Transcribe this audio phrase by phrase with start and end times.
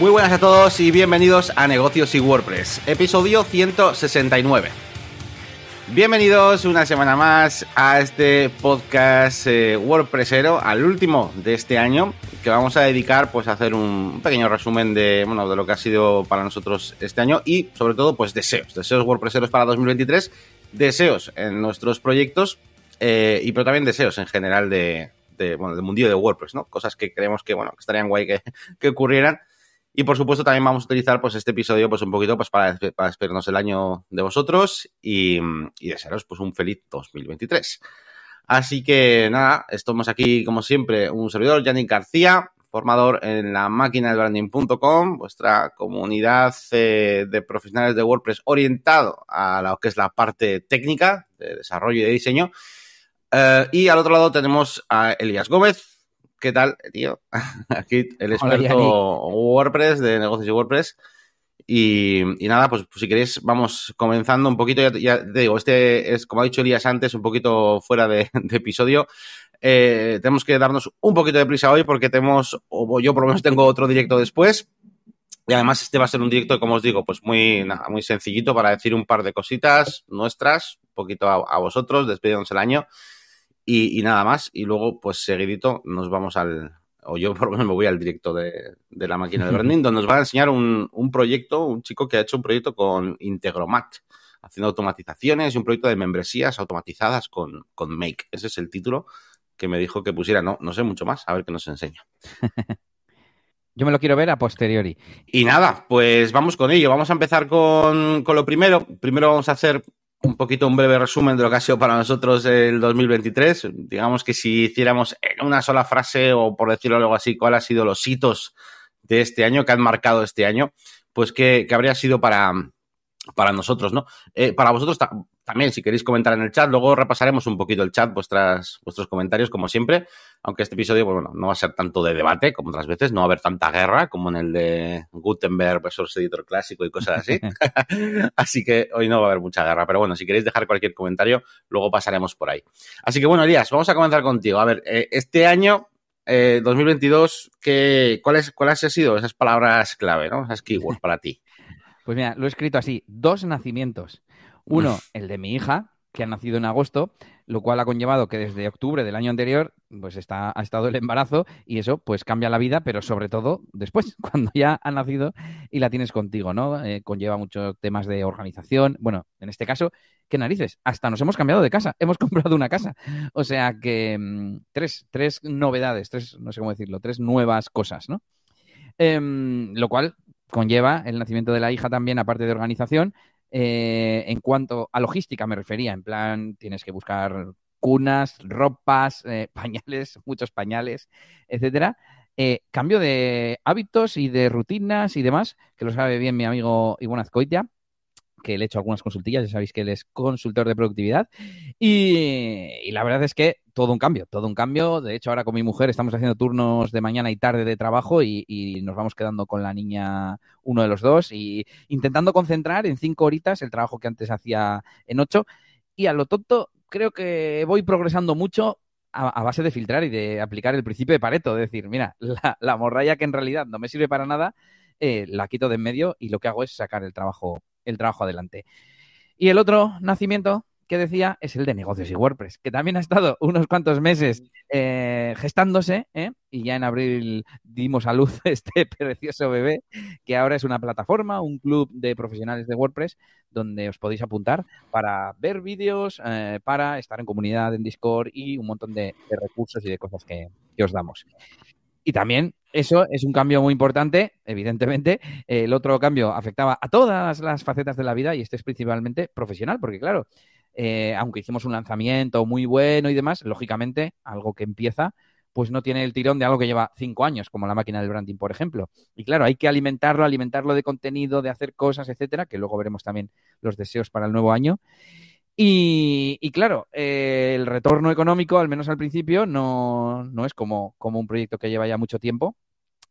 [0.00, 4.70] Muy buenas a todos y bienvenidos a Negocios y WordPress, episodio 169.
[5.88, 12.48] Bienvenidos una semana más a este podcast eh, WordPressero, al último de este año, que
[12.48, 15.76] vamos a dedicar pues a hacer un pequeño resumen de, bueno, de lo que ha
[15.76, 20.32] sido para nosotros este año y sobre todo pues deseos, deseos WordPresseros para 2023,
[20.72, 22.58] deseos en nuestros proyectos
[23.00, 25.10] eh, y pero también deseos en general de,
[25.58, 26.64] bueno, del mundillo de WordPress, ¿no?
[26.64, 28.42] Cosas que creemos que, bueno, que estarían guay que,
[28.78, 29.40] que ocurrieran
[29.92, 32.74] y por supuesto también vamos a utilizar pues este episodio pues un poquito pues para,
[32.74, 35.38] despedirnos el año de vosotros y,
[35.80, 37.80] y desearos pues un feliz 2023.
[38.46, 44.10] Así que nada, estamos aquí como siempre un servidor, Yannick García, formador en la máquina
[44.10, 50.08] de branding.com, vuestra comunidad eh, de profesionales de WordPress orientado a lo que es la
[50.10, 52.52] parte técnica de desarrollo y de diseño.
[53.32, 55.99] Uh, y al otro lado tenemos a Elías Gómez,
[56.40, 57.20] ¿Qué tal, tío?
[57.68, 60.96] Aquí el experto Hola, WordPress, de negocios y WordPress.
[61.66, 64.80] Y, y nada, pues, pues, si queréis, vamos comenzando un poquito.
[64.80, 68.30] Ya, ya, te digo, este es, como ha dicho Elías antes, un poquito fuera de,
[68.32, 69.06] de episodio.
[69.60, 73.28] Eh, tenemos que darnos un poquito de prisa hoy porque tenemos, o yo por lo
[73.28, 74.68] menos tengo otro directo después.
[75.46, 78.02] Y además este va a ser un directo, como os digo, pues muy, nada, muy
[78.02, 82.58] sencillito para decir un par de cositas nuestras, un poquito a, a vosotros, despidiéndonos el
[82.58, 82.86] año.
[83.70, 84.50] Y, y, nada más.
[84.52, 86.72] Y luego, pues seguidito, nos vamos al.
[87.04, 89.80] O yo por lo menos me voy al directo de, de la máquina de branding,
[89.82, 92.74] donde nos van a enseñar un, un, proyecto, un chico que ha hecho un proyecto
[92.74, 93.94] con Integromat,
[94.42, 98.24] haciendo automatizaciones y un proyecto de membresías automatizadas con, con Make.
[98.32, 99.06] Ese es el título
[99.56, 100.42] que me dijo que pusiera.
[100.42, 102.04] No, no sé mucho más, a ver qué nos enseña.
[103.76, 104.98] Yo me lo quiero ver a posteriori.
[105.26, 106.90] Y nada, pues vamos con ello.
[106.90, 108.84] Vamos a empezar con, con lo primero.
[109.00, 109.84] Primero vamos a hacer
[110.22, 113.68] un poquito un breve resumen de lo que ha sido para nosotros el 2023.
[113.72, 117.60] Digamos que si hiciéramos en una sola frase o por decirlo algo así, cuál ha
[117.60, 118.54] sido los hitos
[119.02, 120.72] de este año, que han marcado este año,
[121.12, 122.52] pues que, que habría sido para,
[123.34, 124.06] para nosotros, ¿no?
[124.34, 125.10] Eh, para vosotros ta
[125.42, 129.08] también, si queréis comentar en el chat, luego repasaremos un poquito el chat, vuestras, vuestros
[129.08, 130.06] comentarios, como siempre,
[130.44, 133.10] aunque este episodio, pues, bueno, no va a ser tanto de debate como otras veces,
[133.10, 136.90] no va a haber tanta guerra como en el de Gutenberg versus editor clásico y
[136.92, 137.40] cosas así.
[138.36, 140.94] así que hoy no va a haber mucha guerra, pero bueno, si queréis dejar cualquier
[140.94, 142.62] comentario, luego pasaremos por ahí.
[143.02, 144.60] Así que bueno, Elías, vamos a comenzar contigo.
[144.60, 145.88] A ver, eh, este año
[146.26, 150.44] eh, 2022, ¿qué, ¿cuáles cuál han sido esas palabras clave, ¿no?
[150.44, 151.40] esas keywords para ti?
[152.10, 154.20] Pues mira, lo he escrito así, dos nacimientos.
[154.64, 157.14] Uno, el de mi hija, que ha nacido en agosto,
[157.46, 160.96] lo cual ha conllevado que desde octubre del año anterior pues está, ha estado el
[160.96, 165.34] embarazo y eso pues cambia la vida, pero sobre todo después, cuando ya ha nacido
[165.70, 166.84] y la tienes contigo, ¿no?
[166.84, 168.96] Eh, conlleva muchos temas de organización.
[168.98, 169.92] Bueno, en este caso,
[170.28, 170.80] ¿qué narices?
[170.82, 172.94] Hasta nos hemos cambiado de casa, hemos comprado una casa.
[173.34, 178.08] O sea que mmm, tres, tres novedades, tres, no sé cómo decirlo, tres nuevas cosas,
[178.08, 178.20] ¿no?
[178.98, 180.16] Eh, lo cual
[180.50, 183.14] conlleva el nacimiento de la hija también, aparte de organización.
[183.50, 189.48] Eh, en cuanto a logística me refería, en plan, tienes que buscar cunas, ropas, eh,
[189.52, 191.08] pañales, muchos pañales,
[191.48, 191.96] etcétera.
[192.36, 196.96] Eh, cambio de hábitos y de rutinas y demás, que lo sabe bien mi amigo
[197.00, 197.66] Ivonne Azcoitia,
[198.40, 201.28] que le he hecho algunas consultillas, ya sabéis que él es consultor de productividad.
[201.78, 205.00] Y, la verdad es que todo un cambio, todo un cambio.
[205.00, 208.22] De hecho, ahora con mi mujer estamos haciendo turnos de mañana y tarde de trabajo
[208.22, 212.96] y, nos vamos quedando con la niña uno de los dos y intentando concentrar en
[212.96, 215.46] cinco horitas el trabajo que antes hacía en ocho.
[215.96, 218.78] Y a lo tonto, creo que voy progresando mucho
[219.12, 222.16] a, a, base de filtrar y de aplicar el principio de Pareto, de decir, mira,
[222.20, 224.54] la, la morralla que en realidad no me sirve para nada,
[225.02, 227.98] eh, la quito de en medio y lo que hago es sacar el trabajo el
[227.98, 228.64] trabajo adelante.
[229.36, 233.00] Y el otro nacimiento que decía es el de negocios y WordPress, que también ha
[233.00, 234.42] estado unos cuantos meses
[234.72, 236.32] eh, gestándose ¿eh?
[236.50, 239.84] y ya en abril dimos a luz este precioso bebé,
[240.24, 243.16] que ahora es una plataforma, un club de profesionales de WordPress
[243.52, 248.58] donde os podéis apuntar para ver vídeos, eh, para estar en comunidad en Discord y
[248.58, 251.24] un montón de, recursos y de cosas que, que os damos.
[252.04, 255.20] Y también eso es un cambio muy importante, evidentemente.
[255.46, 259.28] El otro cambio afectaba a todas las facetas de la vida y este es principalmente
[259.32, 260.26] profesional, porque claro,
[260.74, 265.14] eh, aunque hicimos un lanzamiento muy bueno y demás, lógicamente algo que empieza
[265.52, 268.08] pues no tiene el tirón de algo que lleva cinco años, como la máquina del
[268.08, 268.88] branding, por ejemplo.
[269.14, 273.02] Y claro, hay que alimentarlo, alimentarlo de contenido, de hacer cosas, etcétera, que luego veremos
[273.02, 273.30] también
[273.60, 274.78] los deseos para el nuevo año.
[275.62, 281.20] Y, claro, eh, el retorno económico, al menos al principio, no, no es como, como,
[281.20, 282.56] un proyecto que lleva ya mucho tiempo.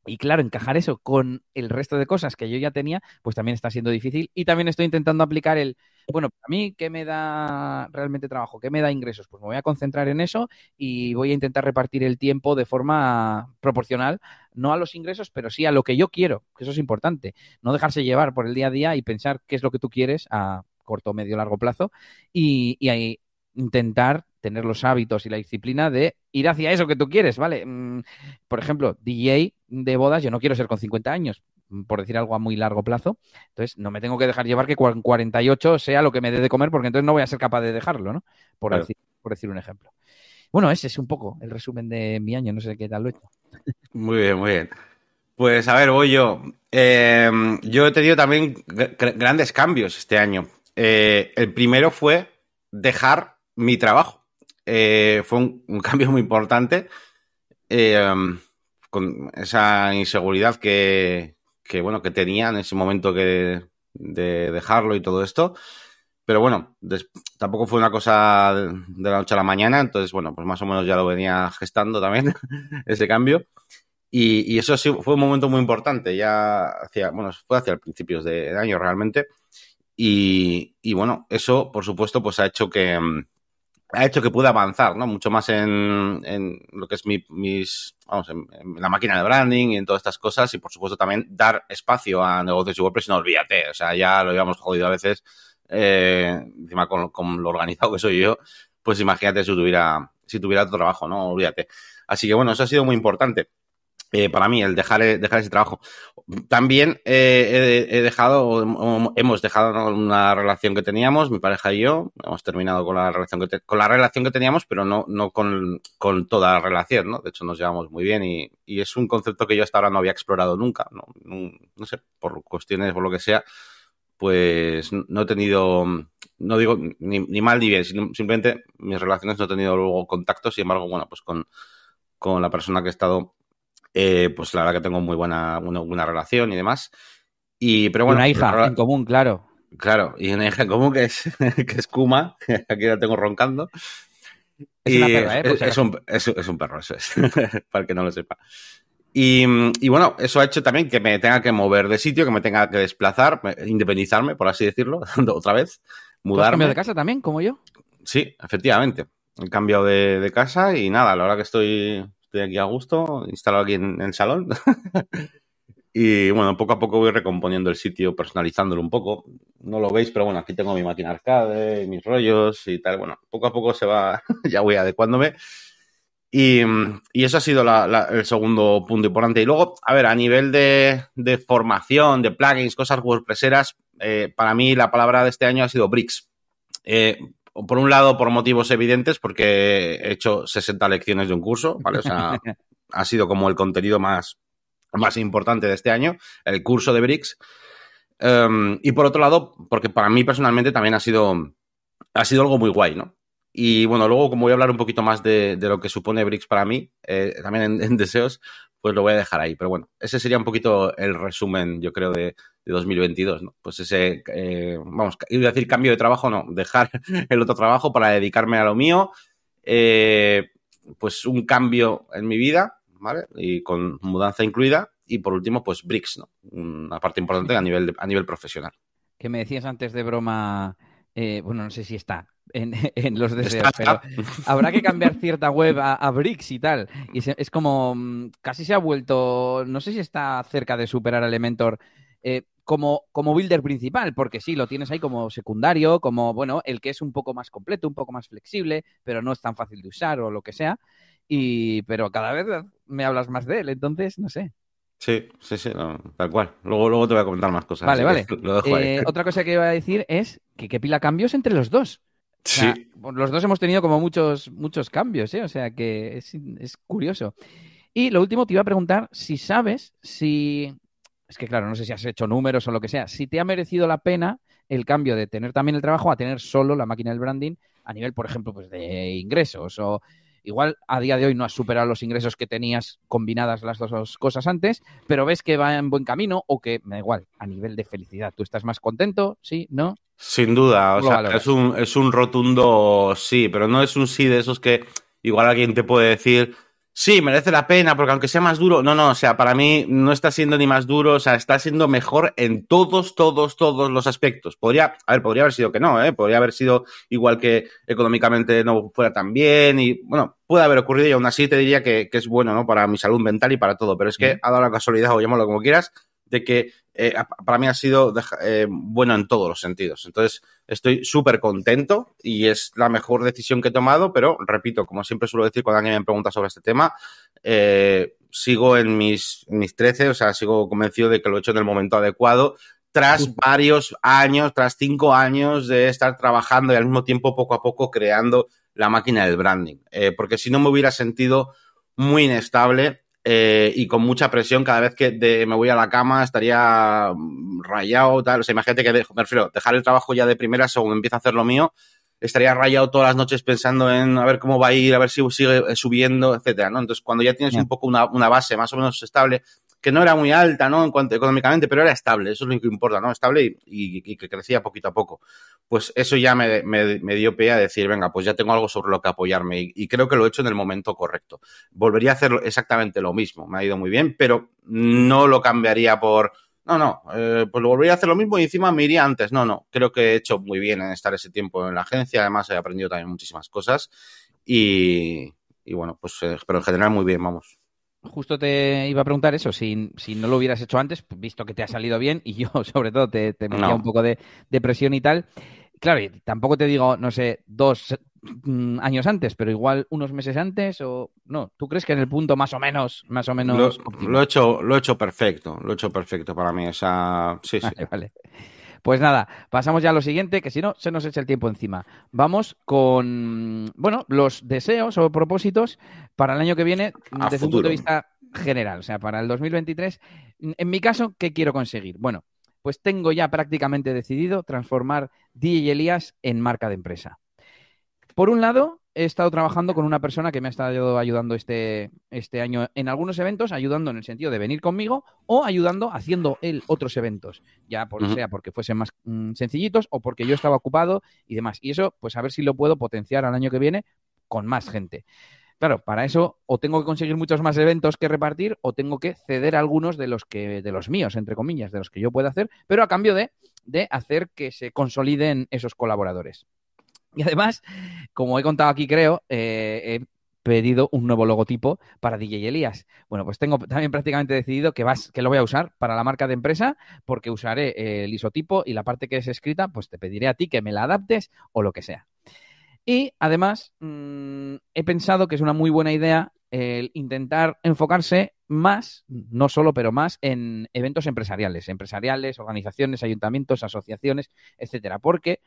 [0.07, 3.54] Y claro, encajar eso con el resto de cosas que yo ya tenía, pues también
[3.54, 4.31] está siendo difícil.
[4.34, 5.78] Y también estoy intentando aplicar el,
[6.12, 8.60] bueno, para mí, ¿qué me da realmente trabajo?
[8.60, 9.28] ¿Qué me da ingresos?
[9.28, 12.66] Pues me voy a concentrar en eso y voy a intentar repartir el tiempo de
[12.66, 14.19] forma proporcional,
[14.56, 17.36] no a los ingresos, pero sí a lo que yo quiero, que eso es importante.
[17.62, 19.90] No dejarse llevar por el día a día y pensar qué es lo que tú
[19.90, 21.91] quieres a corto, medio, largo plazo
[22.33, 23.19] y, y ahí
[23.56, 27.65] intentar tener los hábitos y la disciplina de ir hacia eso que tú quieres, ¿vale?
[27.65, 28.03] Mm,
[28.47, 32.18] por ejemplo, DJ de bodas, yo no quiero ser con 50 años, mm, por decir
[32.18, 33.18] algo a muy largo plazo.
[33.50, 36.39] Entonces, no me tengo que dejar llevar que con 48 sea lo que me dé
[36.41, 38.24] de comer, porque entonces no voy a ser capaz de dejarlo, ¿no?
[38.59, 38.83] Por, Claro.
[38.83, 39.91] decir, por decir un ejemplo.
[40.51, 43.09] Bueno, ese es un poco el resumen de mi año, no sé qué tal lo
[43.09, 43.30] he hecho.
[43.94, 44.69] Muy bien, muy bien.
[45.36, 46.41] Pues a ver, voy yo.
[46.71, 47.31] Eh,
[47.63, 50.47] yo he tenido también gr- gr- grandes cambios este año.
[50.81, 52.31] Eh, el primero fue
[52.72, 54.24] dejar mi trabajo.
[54.66, 56.88] Eh, fue un, un cambio muy importante.
[57.70, 58.16] eh,
[58.90, 65.02] con esa inseguridad que, que, bueno, que tenía en ese momento que, de dejarlo y
[65.02, 65.56] todo esto.
[66.26, 66.78] Pero bueno,
[67.40, 70.66] tampoco fue una cosa de la noche a la mañana, entonces, bueno, pues más o
[70.68, 72.34] menos ya lo venía gestando también,
[72.86, 73.46] ese cambio.
[74.12, 78.24] Y, y eso sí fue un momento muy importante, ya hacia, bueno, fue hacia principios
[78.25, 79.28] de, de año realmente.
[80.01, 83.25] Y, bueno, eso, por supuesto, pues ha hecho que, mm,
[83.92, 85.06] ha hecho que pueda avanzar, ¿no?
[85.06, 89.24] Mucho más en, en lo que es mi, mis, vamos, en, en la máquina de
[89.24, 90.54] branding y en todas estas cosas.
[90.54, 93.69] Y por supuesto también dar espacio a negocios y WordPress, no olvídate.
[93.69, 95.22] O sea, ya lo habíamos jodido a veces,
[95.68, 98.38] eh, encima con, con lo organizado que soy yo,
[98.81, 101.31] pues imagínate si tuviera, si tuviera otro trabajo, ¿no?
[101.31, 101.68] Olvídate.
[102.07, 103.50] Así que bueno, eso ha sido muy importante.
[104.12, 105.80] Eh, para mí, el dejar, dejar ese trabajo.
[106.48, 108.62] También eh, he, dejado,
[109.16, 113.42] hemos dejado una relación que teníamos, mi pareja y yo, hemos terminado con la relación
[113.42, 117.10] que, te- con la relación que teníamos, pero no, no con, con toda la relación,
[117.10, 117.20] ¿no?
[117.20, 119.90] De hecho, nos llevamos muy bien y, y es un concepto que yo hasta ahora
[119.90, 121.06] no había explorado nunca, ¿no?
[121.76, 123.44] No, sé, por cuestiones, por lo que sea,
[124.18, 125.86] pues no he tenido,
[126.40, 130.52] no digo ni, ni mal ni bien, simplemente mis relaciones no he tenido luego contacto,
[130.52, 131.48] sin embargo, bueno, pues con,
[132.18, 133.34] con la persona que he estado,
[133.94, 136.91] eh, pues la verdad que tengo muy buena, una relación y demás.
[137.59, 139.47] Y, pero bueno, Una hija en común, claro.
[139.77, 141.24] Claro, y una hija en común que es,
[141.68, 142.36] que es Kuma,
[142.69, 143.69] aquí la tengo roncando.
[144.83, 145.44] Es Y una perra, ¿eh?
[145.62, 147.13] Es, un, es, es un perro, eso es,
[147.71, 148.38] para el que no lo sepa.
[149.13, 149.45] Y,
[149.81, 152.41] y bueno, eso ha hecho también que me tenga que mover de sitio, que me
[152.41, 155.01] tenga que desplazar, me- independizarme, por así decirlo,
[155.33, 155.81] otra vez,
[156.31, 156.50] ¿Tú has mudarme.
[156.50, 157.59] cambiado de casa también, como yo?
[158.03, 159.07] Sí, efectivamente.
[159.41, 163.26] He cambiado de, de casa y nada, la verdad que estoy, estoy aquí a gusto,
[163.28, 164.48] instalado aquí en, el salón.
[165.94, 169.26] y bueno, poco a poco voy recomponiendo el sitio, personalizándolo un poco.
[169.62, 173.00] No lo veis, pero bueno, aquí tengo mi máquina arcade, mis rollos y tal.
[173.00, 175.36] Bueno, poco a poco se va, ya voy adecuándome.
[176.31, 176.62] Y,
[177.14, 177.66] eso ha sido
[178.12, 179.42] el segundo punto importante.
[179.42, 184.54] Y luego, a ver, a nivel de, de formación, de plugins, cosas WordPresseras, eh, para
[184.54, 186.30] mí la palabra de este año ha sido Bricks.
[186.84, 187.18] Eh,
[187.68, 192.00] por un lado, por motivos evidentes, porque he hecho 60 lecciones de un curso, ¿vale?
[192.00, 192.40] O sea,
[192.92, 194.38] ha sido como el contenido más,
[194.94, 197.38] más importante de este año, el curso de Bricks.
[198.20, 201.54] Um, y por otro lado, porque para mí personalmente también ha sido,
[202.14, 203.16] ha sido algo muy guay, ¿no?
[203.52, 206.24] Y bueno, luego como voy a hablar un poquito más de, de lo que supone
[206.24, 208.42] Bricks para mí, eh, también en, en deseos,
[208.81, 209.56] pues lo voy a dejar ahí.
[209.56, 212.36] Pero bueno, ese sería un poquito el resumen, yo creo, de,
[212.66, 213.56] de 2022, ¿no?
[213.62, 216.90] Pues ese, eh, vamos, iba a decir cambio de trabajo, no, dejar
[217.30, 219.12] el otro trabajo para dedicarme a lo mío,
[219.64, 220.52] eh,
[220.98, 223.26] pues un cambio en mi vida, ¿vale?
[223.36, 224.92] Y con mudanza incluida.
[225.06, 226.30] Y por último, pues Bricks, ¿no?
[226.51, 228.72] Una parte importante a nivel, a nivel profesional.
[229.18, 230.77] Que me decías antes de broma,
[231.15, 234.00] eh, bueno, no sé si está en, en los deseos, pero
[234.46, 236.89] habrá que cambiar cierta web a, a Bricks y tal.
[237.13, 240.88] Y se- es como, mm, casi se ha vuelto, no sé si está cerca de
[240.88, 241.79] superar a Elementor
[242.24, 246.82] eh, como, como builder principal, porque sí, lo tienes ahí como secundario, como, bueno, el
[246.82, 249.82] que es un poco más completo, un poco más flexible, pero no es tan fácil
[249.82, 250.79] de usar o lo que sea.
[251.27, 252.46] Y, pero cada vez
[252.86, 254.51] me hablas más de él, entonces, no sé.
[255.00, 256.53] Sí, sí, sí, no, tal cual.
[256.63, 257.88] Luego, luego te voy a comentar más cosas.
[257.88, 258.25] Vale, vale.
[258.25, 258.86] que Lo dejo ahí.
[258.86, 262.01] Eh, otra cosa que iba a decir es que qué pila cambios entre los dos.
[262.46, 265.43] O sea, sí, los dos hemos tenido como muchos, muchos cambios, ¿eh?
[265.43, 267.36] O sea que es, es curioso.
[267.93, 270.74] Y lo último te iba a preguntar si sabes si.
[271.27, 273.08] Es que claro, no sé si has hecho números o lo que sea.
[273.08, 276.39] Si te ha merecido la pena el cambio de tener también el trabajo a tener
[276.39, 279.77] solo la máquina del branding a nivel, por ejemplo, pues de ingresos.
[279.79, 280.01] O
[280.43, 284.17] igual a día de hoy no has superado los ingresos que tenías combinadas las dos
[284.17, 287.48] cosas antes, pero ves que va en buen camino o que, me da igual, a
[287.48, 288.34] nivel de felicidad.
[288.36, 289.38] ¿Tú estás más contento?
[289.41, 289.67] ¿Sí?
[289.69, 289.96] ¿No?
[290.19, 290.98] sin duda.
[290.98, 294.25] O ¿Cómo lo sea, es un, es un rotundo sí, pero no es un sí
[294.25, 294.86] de esos que
[295.24, 296.55] igual alguien te puede decir
[297.00, 299.86] sí, merece la pena, porque aunque sea más duro, no, no, o sea, para mí
[299.88, 303.89] no está siendo ni más duro, o sea, está siendo mejor en todos, todos, todos
[303.89, 304.58] los aspectos.
[304.58, 306.12] Podría, a ver, podría haber sido que no, ¿eh?
[306.12, 311.08] Podría haber sido igual que económicamente no fuera tan bien y, bueno, puede haber ocurrido
[311.08, 312.68] y aún así te diría que, que es bueno, ¿no?
[312.68, 315.22] Para mi salud mental y para todo, pero es que ha dado la casualidad, o
[315.22, 315.94] llámalo como quieras,
[316.25, 317.13] de que eh,
[317.46, 320.06] para mí ha sido eh, bueno en todos los sentidos.
[320.06, 325.06] Entonces, estoy súper contento y es la mejor decisión que he tomado, pero repito, como
[325.06, 326.94] siempre suelo decir cuando alguien me pregunta sobre este tema,
[327.41, 331.51] eh, sigo en mis, mis 13, o sea, sigo convencido de que lo he hecho
[331.51, 332.58] en el momento adecuado,
[332.91, 337.62] tras varios años, tras cinco años de estar trabajando y al mismo tiempo poco a
[337.62, 339.77] poco creando la máquina del branding.
[339.91, 341.53] Eh, porque si no me hubiera sentido
[341.96, 345.90] muy inestable eh, y con mucha presión cada vez que de, me voy a la
[345.90, 347.14] cama estaría
[347.64, 348.42] rayado, tal.
[348.42, 351.20] O sea, imagínate que, me refiero, dejar el trabajo ya de primera según empiezo a
[351.20, 351.74] hacer lo mío,
[352.22, 355.10] estaría rayado todas las noches pensando en a ver cómo va a ir, a ver
[355.10, 356.80] si sigue subiendo, etcétera, ¿no?
[356.80, 359.44] Entonces, cuando ya tienes un poco una, una, base más o menos estable,
[359.81, 360.83] que no era muy alta, ¿no?
[360.83, 363.12] En cuanto económicamente, pero era estable, eso es lo que importa, ¿no?
[363.12, 365.21] Estable y, que crecía poquito a poco.
[365.67, 368.91] Pues eso ya me, me, dio pie a decir, venga, pues ya tengo algo sobre
[368.91, 371.39] lo que apoyarme y, creo que lo he hecho en el momento correcto.
[371.71, 376.00] Volvería a hacer exactamente lo mismo, me ha ido muy bien, pero no lo cambiaría
[376.00, 376.33] por,
[376.65, 379.31] no, no, eh, pues volvería a hacer lo mismo y encima me iría antes.
[379.31, 382.21] No, no, creo que he hecho muy bien en estar ese tiempo en la agencia,
[382.21, 383.89] además he aprendido también muchísimas cosas
[384.45, 385.33] y,
[385.63, 387.59] y bueno, pues eh, pero en general muy bien, vamos.
[388.01, 391.53] Justo te iba a preguntar eso, si, si, no lo hubieras hecho antes, visto que
[391.53, 393.75] te ha salido bien y yo sobre todo te, te metía no.
[393.75, 394.18] un poco de,
[394.50, 395.25] de, presión y tal.
[395.79, 400.79] Claro, tampoco te digo, no sé, dos mm, años antes, pero igual unos meses antes
[400.82, 401.51] o no.
[401.58, 403.58] ¿Tú crees que en el punto más o menos, más o menos?
[403.58, 406.68] Lo, lo he hecho, lo he hecho perfecto, lo he hecho perfecto para mí.
[406.68, 407.86] Esa, sí, vale, sí.
[407.89, 408.12] Vale.
[408.81, 411.48] Pues nada, pasamos ya a lo siguiente, que si no, se nos echa el tiempo
[411.48, 411.86] encima.
[412.12, 415.79] Vamos con, bueno, los deseos o propósitos
[416.15, 419.19] para el año que viene a desde un punto de vista general, o sea, para
[419.19, 420.00] el 2023.
[420.39, 421.98] En mi caso, ¿qué quiero conseguir?
[422.00, 422.24] Bueno,
[422.62, 427.19] pues tengo ya prácticamente decidido transformar DJ Elías en marca de empresa.
[428.15, 431.91] Por un lado, he estado trabajando con una persona que me ha estado ayudando este,
[432.12, 436.38] este año en algunos eventos, ayudando en el sentido de venir conmigo o ayudando haciendo
[436.41, 438.15] él otros eventos, ya por, uh -huh.
[438.15, 441.60] sea porque fuesen más mmm, sencillitos o porque yo estaba ocupado y demás.
[441.62, 443.86] Y eso, pues a ver si lo puedo potenciar al año que viene
[444.27, 445.05] con más gente.
[445.60, 449.13] Claro, para eso o tengo que conseguir muchos más eventos que repartir o tengo que
[449.13, 452.29] ceder algunos de los que de los míos, entre comillas, de los que yo pueda
[452.29, 453.31] hacer, pero a cambio de,
[453.65, 456.48] de hacer que se consoliden esos colaboradores.
[457.16, 457.62] Y además,
[458.13, 460.06] como he contado aquí, creo, eh, he
[460.44, 462.86] pedido un nuevo logotipo para DJ Elías.
[463.10, 466.04] Bueno, pues tengo también prácticamente decidido que, vas, que lo voy a usar para la
[466.04, 469.98] marca de empresa porque usaré el isotipo y la parte que es escrita, pues te
[469.98, 472.08] pediré a ti que me la adaptes o lo que sea.
[472.86, 479.06] Y además, mmm, he pensado que es una muy buena idea el intentar enfocarse más,
[479.08, 485.42] no solo, pero más en eventos empresariales, empresariales, organizaciones, ayuntamientos, asociaciones, etcétera, porque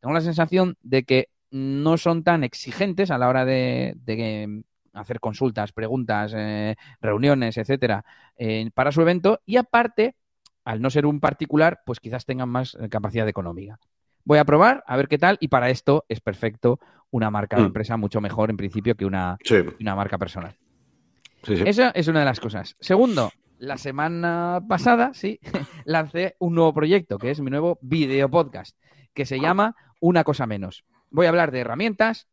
[0.00, 4.62] tengo la sensación de que no son tan exigentes a la hora de, de
[4.92, 8.04] hacer consultas, preguntas, eh, reuniones, etcétera,
[8.36, 10.16] eh, para su evento y aparte,
[10.64, 13.78] al no ser un particular, pues quizás tengan más eh, capacidad económica.
[14.24, 17.62] Voy a probar, a ver qué tal, y para esto es perfecto una marca de
[17.62, 17.66] Mm.
[17.66, 20.56] empresa mucho mejor en principio que una, Sí, una marca personal.
[21.44, 21.62] sí, sí.
[21.64, 22.74] Esa es una de las cosas.
[22.80, 25.38] Segundo, la semana pasada, sí,
[25.84, 28.76] lancé un nuevo proyecto, que es mi nuevo video podcast,
[29.14, 30.84] que se llama Una cosa menos.
[31.10, 32.28] Voy a hablar de herramientas,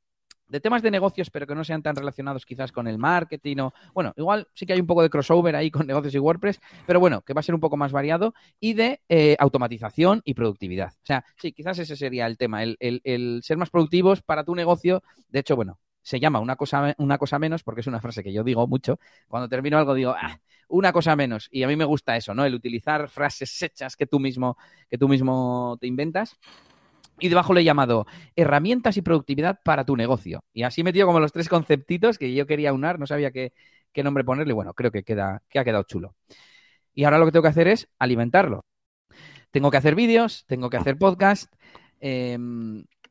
[0.54, 3.74] de temas de negocios, pero que no sean tan relacionados quizás con el marketing o,
[3.94, 7.00] bueno, igual sí que hay un poco de crossover ahí con negocios y WordPress, pero
[7.00, 10.94] bueno, que va a ser un poco más variado y de eh, automatización y productividad.
[10.94, 15.02] O sea, sí, quizás ese sería el tema, el, ser más productivos para tu negocio.
[15.30, 18.32] De hecho, bueno, se llama una cosa, una cosa menos porque es una frase que
[18.32, 19.00] yo digo mucho.
[19.28, 21.48] Cuando termino algo digo, ah, una cosa menos.
[21.52, 22.46] Y a mí me gusta eso, ¿no?
[22.46, 24.58] El utilizar frases hechas que tú mismo,
[24.90, 26.38] que tú mismo te inventas.
[27.24, 30.44] Y debajo le he llamado herramientas y productividad para tu negocio.
[30.52, 33.54] Y así he metido como los tres conceptitos que yo quería unar, no sabía qué,
[33.94, 34.52] qué nombre ponerle.
[34.52, 36.16] Bueno, creo que, queda, que ha quedado chulo.
[36.94, 38.66] Y ahora lo que tengo que hacer es alimentarlo.
[39.52, 41.50] Tengo que hacer vídeos, tengo que hacer podcast.
[42.02, 42.38] Eh,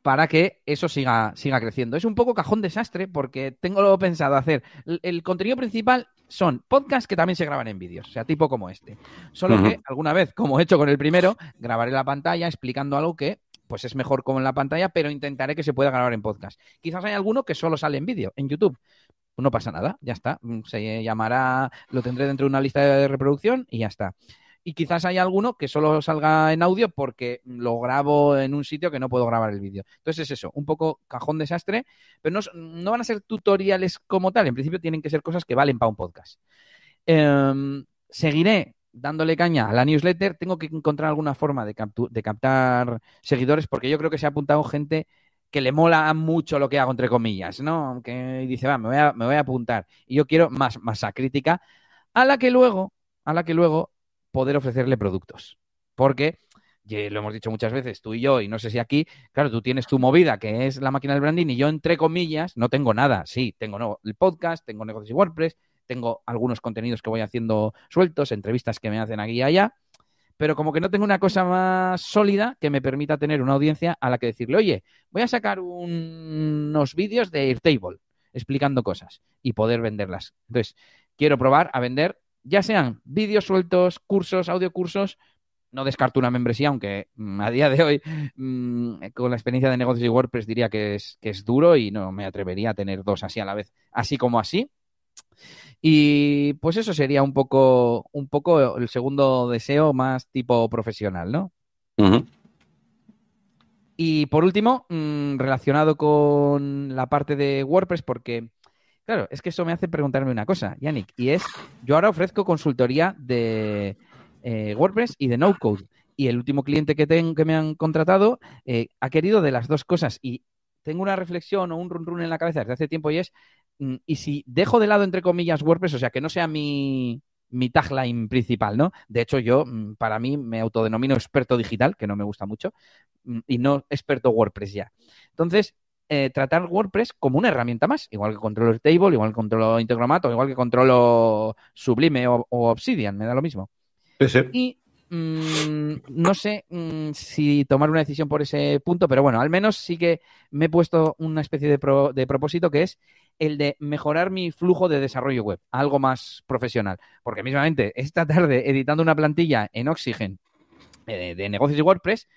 [0.03, 1.97] para que eso siga, siga creciendo.
[1.97, 4.63] Es un poco cajón desastre porque tengo pensado hacer.
[4.85, 8.49] El, el contenido principal son podcasts que también se graban en vídeos, o sea, tipo
[8.49, 8.99] como este.
[9.33, 9.71] Solo uh -huh.
[9.71, 13.39] que alguna vez, como he hecho con el primero, grabaré la pantalla explicando algo que
[13.67, 16.61] pues es mejor como en la pantalla, pero intentaré que se pueda grabar en podcast.
[16.81, 18.79] Quizás hay alguno que solo sale en vídeo, en YouTube.
[19.37, 20.39] No pasa nada, ya está.
[20.67, 24.15] Se llamará, lo tendré dentro de una lista de reproducción y ya está.
[24.65, 28.91] y quizás haya alguno que solo salga en audio porque lo grabo en un sitio
[28.91, 29.85] que no puedo grabar el vídeo.
[29.99, 31.85] Entonces es eso, un poco cajón desastre,
[32.21, 35.55] pero no, van a ser tutoriales como tal, en principio tienen que ser cosas que
[35.57, 36.39] valen para un podcast.
[37.07, 41.75] Em, seguiré dándole caña a la newsletter, tengo que encontrar alguna forma de,
[42.11, 45.07] de captar seguidores porque yo creo que se ha apuntado gente
[45.51, 48.01] que le mola mucho lo que hago, entre comillas, ¿no?
[48.03, 49.87] Que dice, va, me voy a, me voy a apuntar.
[50.07, 51.61] Y yo quiero más masa crítica
[52.15, 52.95] a la que luego,
[53.25, 53.93] a la que luego
[54.31, 55.59] poder ofrecerle productos.
[55.95, 56.39] Porque,
[56.85, 59.63] lo hemos dicho muchas veces, tú y yo, y no sé si aquí, claro, tú
[59.63, 62.95] tienes tu movida, que es la máquina del branding, y yo, entre comillas, no tengo
[62.95, 63.25] nada.
[63.27, 65.57] Sí, tengo el podcast, tengo negocios y WordPress,
[65.87, 69.75] tengo algunos contenidos que voy haciendo sueltos, entrevistas que me hacen aquí y allá,
[70.37, 73.97] pero como que no tengo una cosa más sólida que me permita tener una audiencia
[74.01, 77.99] a la que decirle, oye, voy a sacar unos vídeos de Airtable
[78.33, 80.35] explicando cosas y poder venderlas.
[80.49, 80.75] Entonces,
[81.17, 85.19] quiero probar a vender ya sean vídeos sueltos, cursos, audiocursos,
[85.71, 87.09] no descarto una membresía, aunque
[87.41, 88.03] a día de hoy,
[88.37, 91.91] mm, con la experiencia de negocios y WordPress, diría que es, que es duro y
[91.91, 94.71] no me atrevería a tener dos así a la vez, así como así.
[95.81, 101.53] Y pues eso sería un poco, un poco el segundo deseo más tipo profesional, ¿no?
[103.97, 108.49] Y por último, mm, relacionado con la parte de WordPress, porque
[109.05, 111.43] Claro, es que eso me hace preguntarme una cosa, Yannick, y es,
[111.85, 113.97] yo ahora ofrezco consultoría de
[114.43, 115.85] eh, WordPress y de no code.
[116.15, 119.67] Y el último cliente que, tengo, que me han contratado eh, ha querido de las
[119.67, 120.19] dos cosas.
[120.23, 120.45] Y
[120.83, 123.33] tengo una reflexión o un run run en la cabeza desde hace tiempo y es,
[124.07, 127.71] y si dejo de lado, entre comillas, WordPress, o sea, que no sea mi, mi
[127.71, 128.93] tagline principal, ¿no?
[129.09, 132.73] De hecho, yo, mm, para mí, me autodenomino experto digital, que no me gusta mucho,
[133.25, 134.93] mm, y no experto WordPress ya.
[135.31, 135.75] Entonces,
[136.09, 140.25] eh, tratar WordPress como una herramienta más, igual que controlo Table, igual que controlo Integromat
[140.27, 143.71] igual que controlo Sublime o, Obsidian, me da lo mismo.
[144.53, 144.79] Y
[145.13, 149.77] mm, no sé mm, si tomar una decisión por ese punto, pero bueno, al menos
[149.77, 151.79] sí que me he puesto una especie de,
[152.15, 152.99] de propósito que es
[153.39, 156.99] el de mejorar mi flujo de desarrollo web, algo más profesional.
[157.23, 160.39] Porque mismamente, esta tarde, editando una plantilla en Oxygen
[161.07, 162.29] eh, de negocios de WordPress,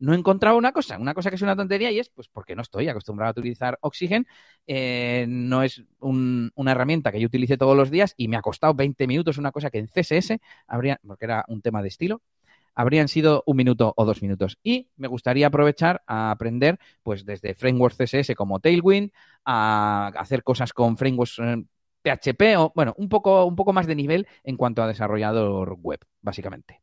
[0.00, 2.56] no he encontrado una cosa, una cosa que es una tontería y es, pues, porque
[2.56, 4.26] no estoy acostumbrado a utilizar Oxygen,
[4.66, 8.74] eh, no es una herramienta que yo utilice todos los días y me ha costado
[8.74, 12.22] 20 minutos, una cosa que en CSS habría, porque era un tema de estilo,
[12.74, 14.58] habrían sido un minuto o dos minutos.
[14.62, 19.12] Y me gustaría aprovechar a aprender, pues, desde frameworks CSS como Tailwind,
[19.44, 21.40] a hacer cosas con frameworks
[22.02, 25.76] PHP eh, o, bueno, un poco, un poco más de nivel en cuanto a desarrollador
[25.80, 26.80] web, básicamente.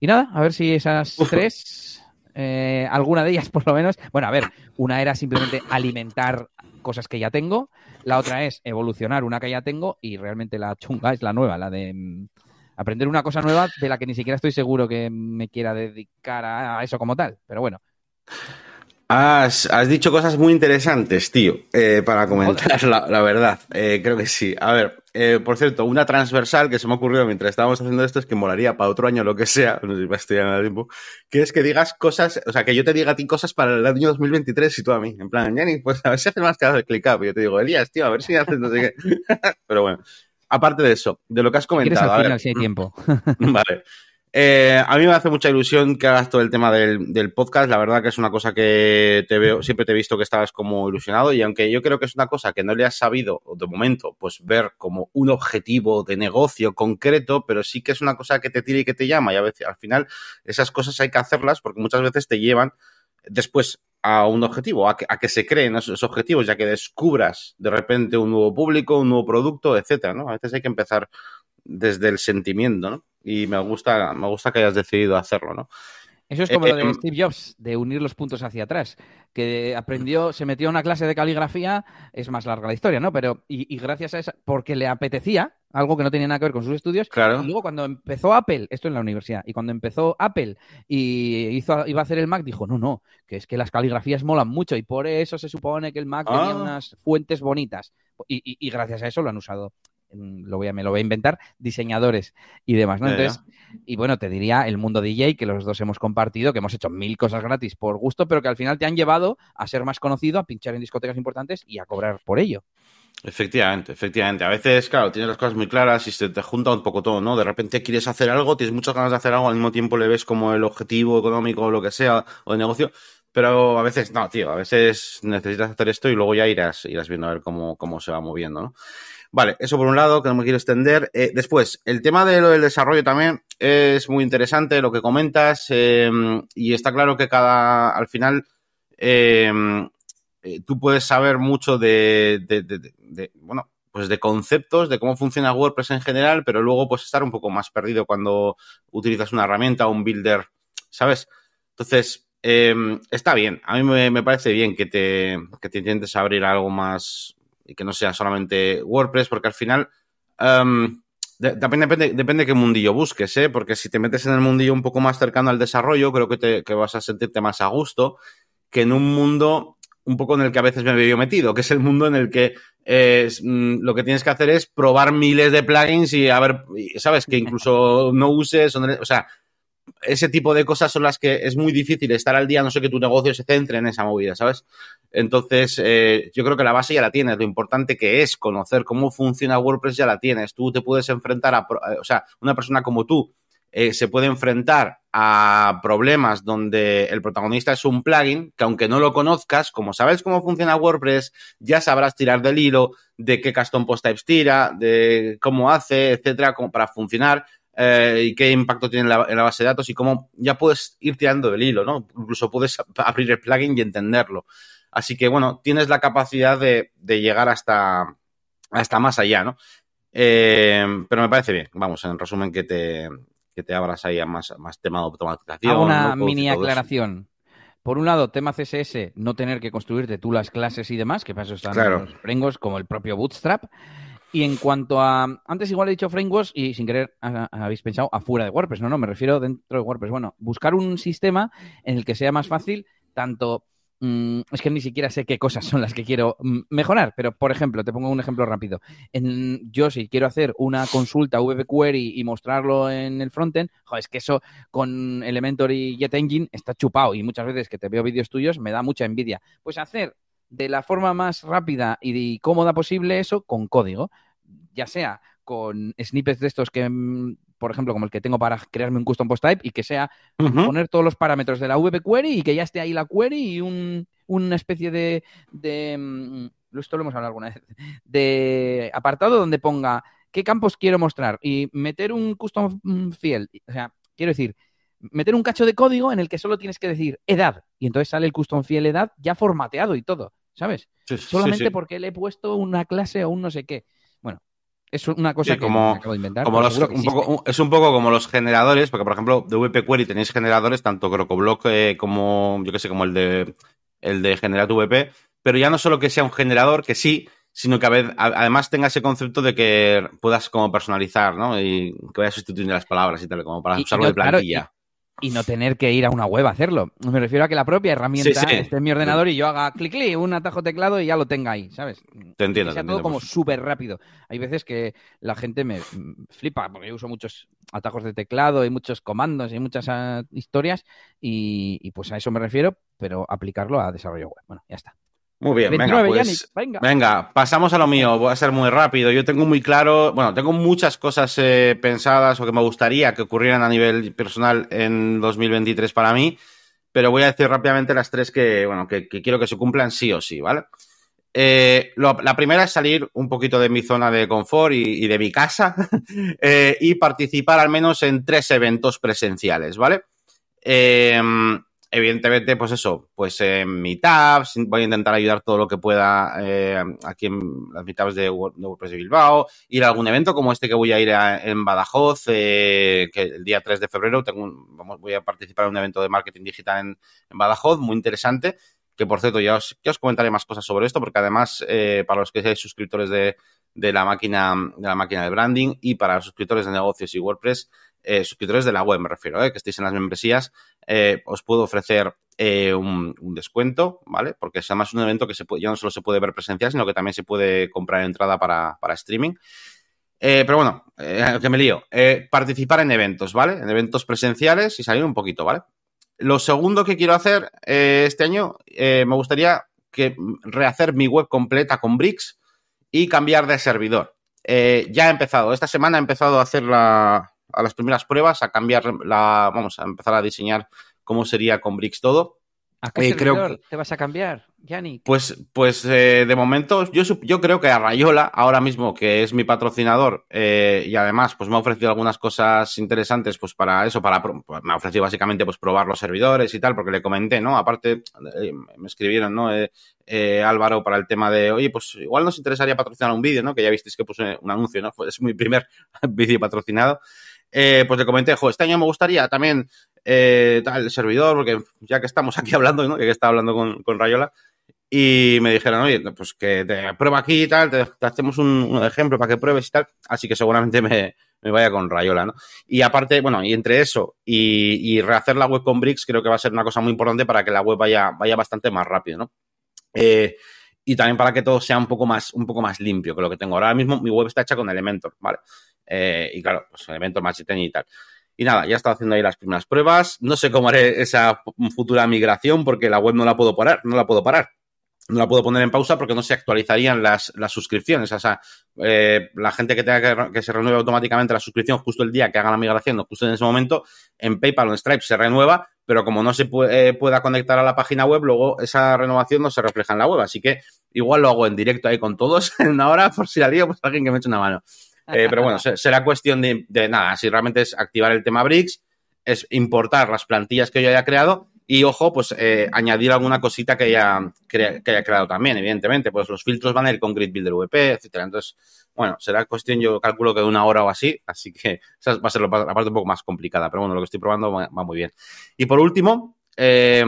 [0.00, 3.98] Y nada, a ver si esas tres eh, alguna de ellas por lo menos.
[4.12, 4.44] Bueno, a ver,
[4.76, 6.48] una era simplemente alimentar
[6.82, 7.70] cosas que ya tengo,
[8.04, 11.58] la otra es evolucionar una que ya tengo y realmente la chunga es la nueva,
[11.58, 12.28] la de mm,
[12.76, 16.44] aprender una cosa nueva de la que ni siquiera estoy seguro que me quiera dedicar
[16.44, 17.38] a eso como tal.
[17.46, 17.80] Pero bueno.
[19.10, 23.58] Has, dicho cosas muy interesantes, tío, eh, para comentar la, verdad.
[23.72, 24.54] Eh, creo que sí.
[24.60, 28.04] A ver, eh, por cierto, una transversal que se me ha ocurrido mientras estábamos haciendo
[28.04, 30.16] esto es que molaría para otro año lo que sea, no sé si va a
[30.16, 30.86] estudiar tiempo,
[31.28, 33.74] que es que digas cosas, o sea, que yo te diga a ti cosas para
[33.74, 35.16] el año 2023 y tú a mí.
[35.18, 37.24] En plan, Jenny, pues a ver si haces más que hacer click up.
[37.24, 38.94] Y yo te digo, Elías, tío, a ver si haces no sé qué.
[39.66, 40.04] Pero bueno,
[40.48, 42.12] aparte de eso, de lo que has comentado.
[42.12, 42.94] Al final, si hay tiempo.
[43.40, 43.82] vale.
[44.32, 47.70] Eh, a mí me hace mucha ilusión que hagas todo el tema del, podcast.
[47.70, 50.52] La verdad que es una cosa que te veo, siempre te he visto que estabas
[50.52, 53.40] como ilusionado y aunque yo creo que es una cosa que no le has sabido
[53.56, 58.16] de momento, pues ver como un objetivo de negocio concreto, pero sí que es una
[58.16, 60.06] cosa que te tira y que te llama y a veces al final
[60.44, 62.72] esas cosas hay que hacerlas porque muchas veces te llevan
[63.24, 67.54] después a un objetivo, a que, a que se creen esos objetivos, ya que descubras
[67.58, 70.28] de repente un nuevo público, un nuevo producto, etcétera, ¿no?
[70.28, 71.08] A veces hay que empezar
[71.64, 73.04] desde el sentimiento, ¿no?
[73.28, 75.68] Y me gusta, me gusta que hayas decidido hacerlo, ¿no?
[76.30, 78.96] Eso es como lo de em, Steve Jobs, de unir los puntos hacia atrás,
[79.32, 83.12] que aprendió, se metió a una clase de caligrafía, es más larga la historia, ¿no?
[83.12, 86.52] Pero, y, gracias a eso, porque le apetecía, algo que no tenía nada que ver
[86.52, 87.42] con sus estudios, claro.
[87.42, 91.86] y luego cuando empezó Apple, esto en la universidad, y cuando empezó Apple y hizo,
[91.86, 94.76] iba a hacer el Mac, dijo, no, no, que es que las caligrafías molan mucho,
[94.76, 96.62] y por eso se supone que el Mac tenía ah.
[96.62, 97.94] unas fuentes bonitas,
[98.26, 99.72] y gracias a eso lo han usado
[100.12, 103.08] lo voy a, me lo voy a inventar, diseñadores y demás, ¿no?
[103.08, 103.40] Entonces,
[103.84, 106.90] y bueno, te diría el mundo DJ, que los dos hemos compartido, que hemos hecho
[106.90, 110.00] mil cosas gratis por gusto, pero que al final te han llevado a ser más
[110.00, 112.64] conocido, a pinchar en discotecas importantes y a cobrar por ello.
[113.22, 114.44] Efectivamente, efectivamente.
[114.44, 117.20] A veces, claro, tienes las cosas muy claras y se te junta un poco todo,
[117.20, 117.36] ¿no?
[117.36, 120.06] De repente quieres hacer algo, tienes muchas ganas de hacer algo, al mismo tiempo le
[120.06, 122.92] ves como el objetivo económico o lo que sea, o de negocio,
[123.32, 127.08] pero a veces, no, tío, a veces necesitas hacer esto y luego ya irás, irás
[127.08, 128.74] viendo a ver cómo, cómo se va moviendo, ¿no?
[129.30, 131.10] Vale, eso por un lado, que no me quiero extender.
[131.12, 135.66] Eh, después, el tema de lo del desarrollo también, es muy interesante lo que comentas
[135.68, 136.10] eh,
[136.54, 138.46] y está claro que cada, al final,
[138.96, 139.52] eh,
[140.66, 146.00] tú puedes saber mucho de, de, bueno, pues de conceptos, de cómo funciona WordPress en
[146.00, 148.56] general, pero luego pues estar un poco más perdido cuando
[148.92, 150.46] utilizas una herramienta o un builder,
[150.88, 151.28] ¿sabes?
[151.70, 153.60] Entonces, está bien.
[153.64, 157.37] A mí me, me, parece bien que te, que te intentes abrir algo más
[157.68, 159.88] y que no sea solamente WordPress, porque al final
[160.40, 161.00] um,
[161.38, 163.50] de, depende, depende, depende qué mundillo busques, ¿eh?
[163.50, 166.38] porque si te metes en el mundillo un poco más cercano al desarrollo, creo que,
[166.38, 168.16] te, vas a sentirte más a gusto
[168.70, 171.60] que en un mundo un poco en el que a veces me veo metido, que
[171.60, 172.54] es el mundo en el que
[172.86, 176.64] eh, lo que tienes que hacer es probar miles de plugins y a ver,
[176.96, 179.26] sabes, que incluso no uses, o sea,
[180.02, 182.80] ese tipo de cosas son las que es muy difícil estar al día, no sé
[182.80, 184.64] que tu negocio se centre en esa movida, ¿sabes?
[185.10, 188.84] Entonces, eh, yo creo que la base ya la tienes, lo importante que es conocer
[188.84, 191.66] cómo funciona WordPress ya la tienes, tú te puedes enfrentar a,
[192.00, 193.32] o sea, una persona como tú
[193.70, 198.98] eh, se puede enfrentar a problemas donde el protagonista es un plugin que aunque no
[198.98, 203.84] lo conozcas, como sabes cómo funciona WordPress, ya sabrás tirar del hilo de qué custom
[203.84, 207.44] post types tira, de cómo hace, etcétera, para funcionar
[207.80, 210.58] eh, y qué impacto tiene en la, en la, base de datos y cómo ya
[210.58, 212.08] puedes ir tirando del hilo, ¿no?
[212.18, 214.46] Incluso puedes abrir el plugin y entenderlo.
[214.90, 218.16] Así que, bueno, tienes la capacidad de, de llegar hasta,
[218.72, 219.56] hasta más allá, ¿no?
[220.10, 223.08] Eh, pero me parece bien, vamos, en resumen, que te,
[223.54, 225.72] que te abras ahí a más, más tema de automatización.
[225.72, 226.24] Hago una ¿no?
[226.24, 227.28] mini aclaración.
[227.28, 227.38] Eso.
[227.84, 231.32] Por un lado, tema CSS, no tener que construirte tú las clases y demás, que
[231.32, 232.00] para eso están claro.
[232.00, 233.66] los frameworks como el propio Bootstrap.
[234.32, 235.42] Y en cuanto a.
[235.46, 238.80] Antes igual he dicho frameworks y sin querer habéis pensado afuera de WordPress.
[238.80, 240.10] No, no, me refiero dentro de WordPress.
[240.10, 241.50] Bueno, buscar un sistema
[241.82, 243.64] en el que sea más fácil tanto
[244.00, 247.32] Mm, es que ni siquiera sé qué cosas son las que quiero mm, mejorar, pero
[247.32, 248.80] por ejemplo, te pongo un ejemplo rápido.
[249.12, 254.00] En, yo si quiero hacer una consulta VB Query y mostrarlo en el frontend, joder,
[254.00, 258.02] es que eso con Elementor y JetEngine está chupado y muchas veces que te veo
[258.02, 259.40] vídeos tuyos me da mucha envidia.
[259.62, 260.14] Pues hacer
[260.50, 264.10] de la forma más rápida y cómoda posible eso con código,
[264.72, 266.88] ya sea con snippets de estos que
[267.58, 270.10] por ejemplo, como el que tengo para crearme un custom post type y que sea
[270.38, 270.66] uh -huh.
[270.66, 273.54] poner todos los parámetros de la VP query y que ya esté ahí la query
[273.56, 277.62] y un, una especie de, de, mm, esto lo hemos hablado alguna vez,
[278.04, 282.80] de apartado donde ponga qué campos quiero mostrar y meter un custom
[283.18, 284.54] field, o sea, quiero decir,
[285.00, 288.08] meter un cacho de código en el que solo tienes que decir edad y entonces
[288.08, 290.88] sale el custom field edad ya formateado y todo, ¿sabes?
[291.06, 293.86] Sí, Solamente sí, porque le he puesto una clase o un no sé qué.
[294.20, 294.42] Bueno,
[294.90, 296.44] es una cosa sí, como, que acabo de inventar.
[296.44, 299.86] Como los, un poco, es un poco como los generadores, porque por ejemplo, de VP
[299.86, 303.54] Query tenéis generadores, tanto CrocoBlock eh, como, yo que sé, como el de
[304.00, 305.10] el de generar VP,
[305.42, 308.70] pero ya no solo que sea un generador, que sí, sino que a ver, además
[308.70, 311.60] tenga ese concepto de que puedas como personalizar, ¿no?
[311.60, 314.60] Y que vayas sustituyendo las palabras y tal, como para y, usarlo de plantilla.
[314.60, 314.77] Claro,
[315.20, 316.92] y no tener que ir a una web a hacerlo.
[317.00, 318.54] Me refiero a que la propia herramienta Sí, sí.
[318.56, 321.26] esté en mi ordenador y yo haga clic, clic, un atajo teclado y ya lo
[321.26, 322.02] tenga ahí, ¿sabes?
[322.36, 323.98] Te entiendo, Que sea te todo entiendo, como súper rápido.
[324.28, 328.64] Hay veces que la gente me mm, flipa porque yo uso muchos atajos de teclado
[328.64, 330.84] y muchos comandos y muchas ah, historias
[331.20, 334.44] y, y pues a eso me refiero, pero aplicarlo a desarrollo web.
[334.46, 334.96] Bueno, ya está.
[335.40, 336.80] Muy bien, venga, 29, pues, Yannick, venga.
[336.80, 338.18] venga, pasamos a lo mío.
[338.18, 339.12] Voy a ser muy rápido.
[339.12, 343.22] Yo tengo muy claro, bueno, tengo muchas cosas eh, pensadas o que me gustaría que
[343.22, 346.36] ocurrieran a nivel personal en 2023 para mí,
[346.90, 349.92] pero voy a decir rápidamente las tres que, bueno, que, que quiero que se cumplan
[349.92, 350.64] sí o sí, ¿vale?
[351.32, 355.06] Eh, lo, la primera es salir un poquito de mi zona de confort y, y
[355.06, 355.76] de mi casa
[356.40, 360.02] eh, y participar al menos en tres eventos presenciales, ¿vale?
[360.62, 361.20] Eh,
[361.90, 366.82] evidentemente, pues eso, pues en meetups, voy a intentar ayudar todo lo que pueda eh,
[367.04, 370.74] aquí en las meetups de, WordPress de Bilbao, ir a algún evento como este que
[370.74, 375.00] voy a ir en Badajoz, eh, que el día 3 de febrero tengo un, vamos,
[375.00, 376.98] voy a participar en un evento de marketing digital en,
[377.30, 378.56] en Badajoz, muy interesante,
[378.94, 382.04] que por cierto ya os, ya os comentaré más cosas sobre esto, porque además, eh,
[382.06, 383.36] para los que seáis suscriptores de,
[383.74, 387.20] de la máquina de la máquina de branding y para los suscriptores de negocios y
[387.20, 387.70] WordPress,
[388.02, 390.52] eh, suscriptores de la web me refiero, eh, que estéis en las membresías,
[390.86, 394.34] eh, os puedo ofrecer un, descuento, ¿vale?
[394.38, 396.94] Porque es además un evento que ya no solo se puede ver presencial, sino que
[396.94, 399.34] también se puede comprar entrada para, streaming.
[400.20, 401.82] Pero bueno, que me lío.
[402.30, 403.54] Participar en eventos, ¿vale?
[403.54, 405.62] En eventos presenciales y salir un poquito, ¿vale?
[406.16, 411.98] Lo segundo que quiero hacer este año, me gustaría que rehacer mi web completa con
[411.98, 412.38] Bricks
[412.92, 414.14] y cambiar de servidor.
[414.46, 418.50] Ya he empezado, esta semana he empezado a hacer la, a las primeras pruebas, a
[418.50, 420.68] cambiar la, vamos a empezar a diseñar
[421.04, 422.38] cómo sería con Bricks todo.
[422.80, 425.02] ¿A qué servidor te vas a cambiar, Yannick?
[425.04, 429.32] Pues, pues eh, de momento, yo, yo creo que a Rayola, ahora mismo, que es
[429.32, 434.00] mi patrocinador, eh, y además, pues me ha ofrecido algunas cosas interesantes, pues para eso,
[434.00, 437.40] para pues, me ha ofrecido básicamente pues probar los servidores y tal, porque le comenté,
[437.40, 437.58] ¿no?
[437.58, 438.04] Aparte,
[438.40, 439.48] eh, me escribieron, ¿no?
[439.48, 443.56] Álvaro para el tema de, oye, pues igual nos interesaría patrocinar un vídeo, ¿no?
[443.56, 444.92] Que ya visteis que puse un anuncio, ¿no?
[445.08, 445.66] es mi primer
[446.08, 447.00] vídeo patrocinado.
[447.50, 449.68] Pues le comenté, jo, este año me gustaría también
[450.10, 452.96] eh, tal, el servidor, porque ya que estamos aquí hablando, ¿no?
[452.96, 454.32] que estaba hablando con, con, Rayola,
[454.90, 459.18] y me dijeron, oye, pues que te prueba aquí y tal, te, hacemos un, ejemplo
[459.18, 462.32] para que pruebes y tal, así que seguramente me, me, vaya con Rayola, ¿no?
[462.66, 466.30] Y aparte, bueno, y entre eso y, y, rehacer la web con Bricks, creo que
[466.30, 468.86] va a ser una cosa muy importante para que la web vaya, vaya bastante más
[468.86, 469.32] rápido, ¿no?
[469.92, 470.36] Eh,
[470.86, 473.28] y también para que todo sea un poco más, un poco más limpio que lo
[473.28, 473.56] que tengo.
[473.56, 475.36] Ahora mismo mi web está hecha con Elementor, ¿vale?
[475.88, 477.86] Eh, y claro, pues Elementor, Machine y tal.
[478.36, 480.18] Y nada, ya está haciendo ahí las primeras pruebas.
[480.20, 481.42] No sé cómo haré esa
[481.74, 484.50] futura migración porque la web no la puedo parar, no la puedo parar.
[485.08, 488.12] No la puedo poner en pausa porque no se actualizarían las, las suscripciones.
[488.12, 488.38] O sea,
[488.76, 492.38] eh, la gente que tenga que, se renueve automáticamente la suscripción justo el día que
[492.38, 493.84] haga la migración, justo en ese momento,
[494.18, 497.62] en PayPal o en Stripe se renueva, pero como no se puede, pueda conectar a
[497.62, 500.20] la página web, luego esa renovación no se refleja en la web.
[500.20, 500.60] Así que
[500.92, 503.66] igual lo hago en directo ahí con todos en una hora, por si la lío,
[503.66, 504.62] pues alguien que me eche una mano.
[505.12, 508.82] Eh, pero bueno, será cuestión de, nada, si realmente es activar el tema Bricks,
[509.24, 513.76] es importar las plantillas que yo haya creado y, ojo, pues eh, añadir alguna cosita
[513.76, 516.10] que haya, que, haya creado también, evidentemente.
[516.10, 518.24] Pues los filtros van a ir con Grid Builder VP, etcétera.
[518.24, 518.56] Entonces,
[518.94, 522.28] bueno, será cuestión, yo calculo que de una hora o así, así que esa va
[522.28, 524.68] a ser la parte un poco más complicada, pero bueno, lo que estoy probando va,
[524.70, 525.12] muy bien.
[525.58, 527.04] Y por último, eh,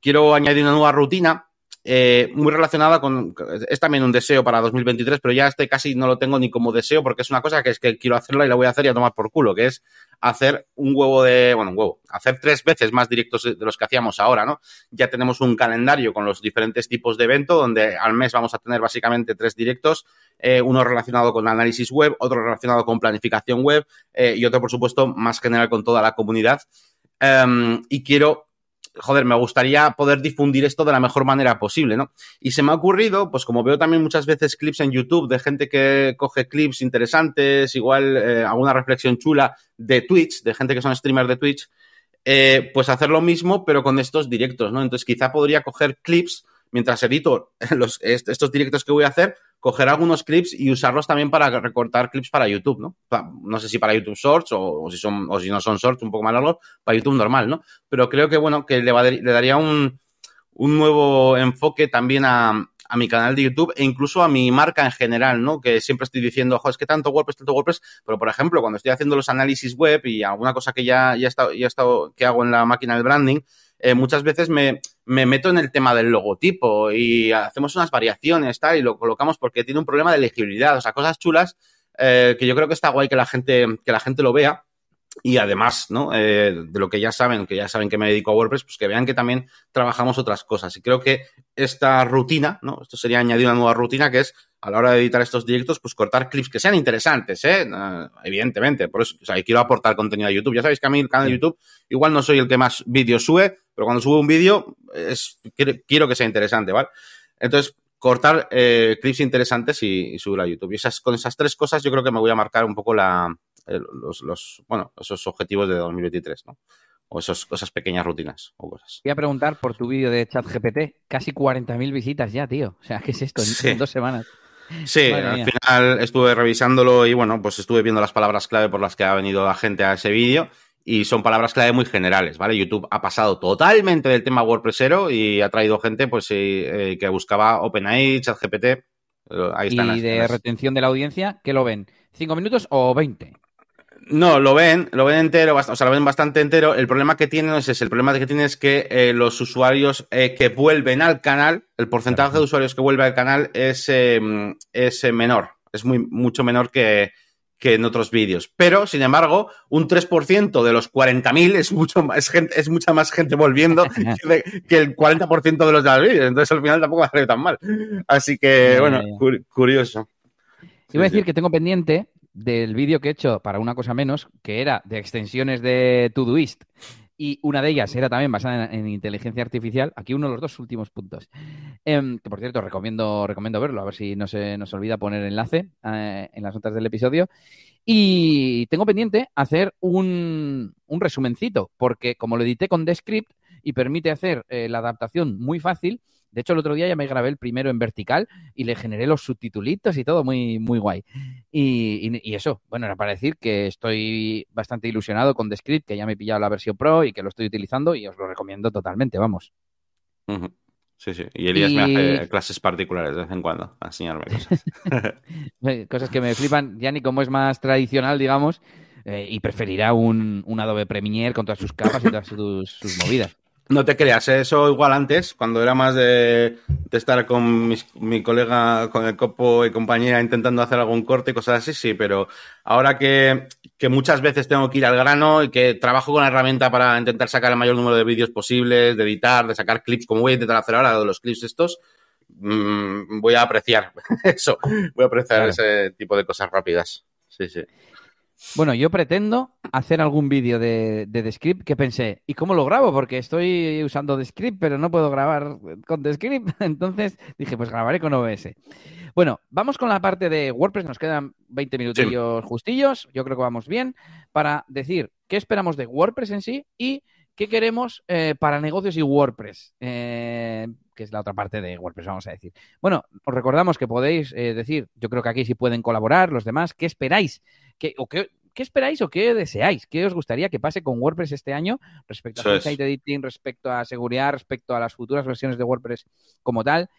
[0.00, 1.46] quiero añadir una nueva rutina
[1.84, 3.34] eh, muy relacionada con,
[3.68, 6.70] es también un deseo para 2023, pero ya este casi no lo tengo ni como
[6.70, 8.84] deseo porque es una cosa que es que quiero hacerla y la voy a hacer
[8.84, 9.82] y a tomar por culo, que es
[10.20, 13.84] hacer un huevo de, bueno, un huevo, hacer tres veces más directos de los que
[13.84, 14.60] hacíamos ahora, ¿no?
[14.90, 18.58] Ya tenemos un calendario con los diferentes tipos de evento donde al mes vamos a
[18.58, 20.06] tener básicamente tres directos,
[20.38, 24.70] eh, uno relacionado con análisis web, otro relacionado con planificación web eh, y otro, por
[24.70, 26.60] supuesto, más general con toda la comunidad.
[27.18, 28.51] Em, y quiero
[28.94, 32.12] joder, me gustaría poder difundir esto de la mejor manera posible, ¿no?
[32.40, 35.38] Y se me ha ocurrido, pues como veo también muchas veces clips en YouTube de
[35.38, 40.82] gente que coge clips interesantes, igual eh, alguna reflexión chula de Twitch, de gente que
[40.82, 41.68] son streamers de Twitch,
[42.24, 44.82] eh, pues hacer lo mismo, pero con estos directos, ¿no?
[44.82, 49.88] Entonces quizá podría coger clips mientras edito los, estos directos que voy a hacer, coger
[49.88, 52.96] algunos clips y usarlos también para recortar clips para YouTube, ¿no?
[53.44, 56.10] No sé si para YouTube Shorts o, si son o si no son Shorts un
[56.10, 57.62] poco más largos, para YouTube normal, ¿no?
[57.88, 60.00] Pero creo que, bueno, que le, daría un,
[60.54, 64.84] un nuevo enfoque también a, a mi canal de YouTube e incluso a mi marca
[64.84, 65.62] en general, ¿no?
[65.62, 68.76] Que siempre estoy diciendo, ojo, es que tanto WordPress, tanto WordPress, pero por ejemplo, cuando
[68.76, 72.12] estoy haciendo los análisis web y alguna cosa que ya, ya, he estado, ya estado,
[72.14, 73.40] que hago en la máquina del branding,
[73.84, 78.60] eh, muchas veces me, me, meto en el tema del logotipo y hacemos unas variaciones,
[78.60, 81.56] tal, y lo colocamos porque tiene un problema de legibilidad, o sea, cosas chulas
[81.98, 84.64] eh, que yo creo que está guay que la gente, que la gente lo vea.
[85.22, 86.14] Y además, ¿no?
[86.14, 88.78] Eh, de lo que ya saben, que ya saben que me dedico a WordPress, pues
[88.78, 90.74] que vean que también trabajamos otras cosas.
[90.76, 92.78] Y creo que esta rutina, ¿no?
[92.80, 95.80] Esto sería añadir una nueva rutina que es a la hora de editar estos directos,
[95.80, 97.68] pues cortar clips que sean interesantes, ¿eh?
[98.22, 100.54] evidentemente, por eso, o sea, quiero aportar contenido a YouTube.
[100.54, 102.84] Ya sabéis que a mí el canal de YouTube igual no soy el que más
[102.86, 106.88] vídeos sube, pero cuando subo un vídeo es, quiero, que sea interesante, ¿vale?
[107.40, 110.70] Entonces, cortar eh, clips interesantes y, subir a YouTube.
[110.70, 112.94] Y esas, con esas tres cosas yo creo que me voy a marcar un poco
[112.94, 116.56] la, los, los, bueno, esos objetivos de 2023, ¿no?
[117.08, 119.00] o esos, esas pequeñas rutinas o cosas.
[119.04, 121.02] Voy a preguntar por tu vídeo de ChatGPT.
[121.08, 122.76] Casi 40.000 visitas ya, tío.
[122.80, 123.42] O sea, ¿qué es esto?
[123.68, 124.26] en dos semanas.
[124.84, 128.96] Sí, al final estuve revisándolo y bueno, pues estuve viendo las palabras clave por las
[128.96, 130.48] que ha venido la gente a ese vídeo
[130.84, 132.56] y son palabras clave muy generales, ¿vale?
[132.56, 137.62] YouTube ha pasado totalmente del tema WordPressero y ha traído gente pues eh, que buscaba
[137.62, 138.84] OpenAI, ChatGPT.
[139.54, 139.96] Ahí están.
[139.96, 141.86] ¿Y de retención de la audiencia qué lo ven?
[142.12, 143.32] ¿Cinco minutos o veinte?
[144.12, 146.74] No, lo ven, lo ven entero, o sea, lo ven bastante entero.
[146.74, 150.06] El problema que tienen es ese, el problema que tienen es que eh, los usuarios
[150.10, 154.54] eh, que vuelven al canal, el porcentaje de usuarios que vuelven al canal es, em,
[154.72, 157.12] es eh, menor, es muy, mucho menor que,
[157.56, 158.52] que en otros vídeos.
[158.54, 163.10] Pero, sin embargo, un 3% de los 40.000 es mucho más gente, es mucha más
[163.12, 163.84] gente volviendo
[164.68, 166.26] que, el 40% de los de los vídeos.
[166.26, 167.58] Entonces, al final tampoco va a salir tan mal.
[168.06, 169.00] Así que, bueno,
[169.48, 170.06] curioso.
[170.92, 174.28] Iba a decir que tengo pendiente del vídeo que he hecho para una cosa menos,
[174.42, 176.64] que era de extensiones de Todoist.
[177.16, 179.92] Y una de ellas era también basada en, inteligencia artificial.
[179.94, 181.28] Aquí uno de los dos últimos puntos.
[181.84, 185.22] Em, que por cierto, recomiendo, recomiendo verlo, a ver si no se nos olvida poner
[185.24, 187.28] enlace eh, en las notas del episodio.
[187.84, 194.10] Y tengo pendiente hacer un, un resumencito, porque como lo edité con Descript, y permite
[194.10, 196.00] hacer eh, la adaptación muy fácil.
[196.32, 199.06] De hecho, el otro día ya me grabé el primero en vertical y le generé
[199.06, 201.04] los subtitulitos y todo muy, muy guay.
[201.50, 206.06] Y, y, eso, bueno, era para decir que estoy bastante ilusionado con Descript, que ya
[206.06, 208.70] me he pillado la versión Pro y que lo estoy utilizando y os lo recomiendo
[208.70, 209.52] totalmente, vamos.
[210.96, 211.24] Sí, sí.
[211.34, 214.64] Y Elías me hace clases particulares de vez en cuando a enseñarme cosas.
[215.90, 216.78] cosas que me flipan.
[216.78, 218.62] Ya ni como es más tradicional, digamos,
[219.04, 222.98] eh, y preferirá un, un, Adobe Premiere con todas sus capas y todas sus, sus
[223.04, 223.36] movidas.
[223.68, 224.40] No te creas, ¿eh?
[224.40, 229.64] eso igual antes, cuando era más de, de estar con mi colega, con el copo
[229.64, 232.28] y compañía intentando hacer algún corte y cosas así, sí, pero
[232.64, 233.48] ahora que,
[233.78, 236.98] que, muchas veces tengo que ir al grano y que trabajo con la herramienta para
[236.98, 240.32] intentar sacar el mayor número de vídeos posibles, de editar, de sacar clips, como voy
[240.32, 241.78] a intentar hacer ahora de los clips estos,
[242.28, 243.92] mmm, voy a apreciar
[244.24, 244.58] eso,
[244.94, 245.50] voy a apreciar claro.
[245.50, 247.06] ese tipo de cosas rápidas.
[247.28, 247.62] Sí, sí.
[248.54, 252.92] Bueno, yo pretendo hacer algún vídeo de, de Descript que pensé, ¿y cómo lo grabo?
[252.92, 256.50] Porque estoy usando Descript, pero no puedo grabar con Descript.
[256.60, 258.54] Entonces dije, pues grabaré con OBS.
[259.14, 260.84] Bueno, vamos con la parte de WordPress.
[260.84, 262.48] Nos quedan 20 minutillos sí.
[262.48, 263.08] justillos.
[263.12, 263.94] Yo creo que vamos bien
[264.32, 267.02] para decir qué esperamos de WordPress en sí y
[267.34, 269.74] qué queremos eh, para negocios y WordPress.
[269.80, 272.52] Eh, que es la otra parte de WordPress, vamos a decir.
[272.80, 276.44] Bueno, os recordamos que podéis eh, decir, yo creo que aquí sí pueden colaborar los
[276.44, 277.42] demás, ¿qué esperáis?
[277.82, 279.88] ¿Qué, o qué, ¿Qué esperáis o qué deseáis?
[279.88, 283.84] ¿Qué os gustaría que pase con WordPress este año respecto a site editing, respecto a
[283.84, 286.06] seguridad, respecto a las futuras versiones de WordPress
[286.44, 286.90] como tal?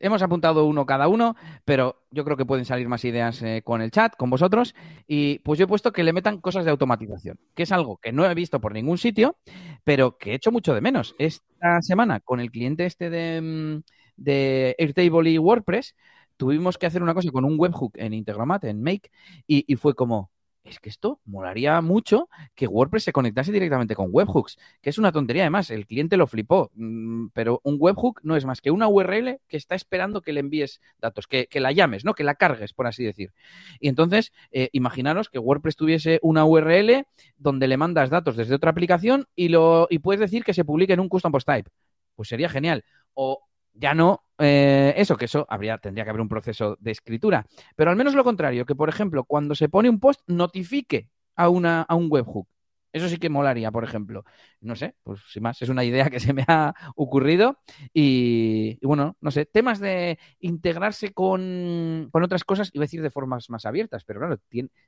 [0.00, 3.82] Hemos apuntado uno cada uno, pero yo creo que pueden salir más ideas eh, con
[3.82, 4.74] el chat, con vosotros.
[5.06, 8.10] Y pues yo he puesto que le metan cosas de automatización, que es algo que
[8.10, 9.36] no he visto por ningún sitio,
[9.84, 11.14] pero que he hecho mucho de menos.
[11.20, 13.82] Esta semana, con el cliente este de, mm,
[14.16, 15.94] de Airtable y WordPress,
[16.36, 19.12] tuvimos que hacer una cosa con un webhook en Integromat, en Make,
[19.46, 20.31] y, y fue como,
[20.64, 25.12] es que esto molaría mucho que WordPress se conectase directamente con webhooks, que es una
[25.12, 28.88] tontería además, el cliente lo flipó, mm, pero un webhook no es más que una
[28.88, 32.14] URL que está esperando que le envíes datos, que, que la llames, ¿no?
[32.14, 33.32] Que la cargues, por así decir.
[33.80, 38.70] Y entonces, eh, imaginaros que WordPress tuviese una URL donde le mandas datos desde otra
[38.70, 41.70] aplicación y, lo, y puedes decir que se publique en un custom post type.
[42.14, 42.84] Pues sería genial.
[43.14, 43.42] O
[43.74, 47.46] ya no eh, eso, que eso habría, tendría que haber un proceso de escritura.
[47.76, 51.48] Pero al menos lo contrario, que por ejemplo, cuando se pone un post, notifique a,
[51.48, 52.48] una, a un webhook.
[52.92, 54.24] Eso sí que molaría, por ejemplo.
[54.60, 57.58] No sé, pues sin más, es una idea que se me ha ocurrido.
[57.94, 63.10] Y, bueno, no sé, temas de integrarse con, con, otras cosas, iba a decir de
[63.10, 64.40] formas más abiertas, pero claro,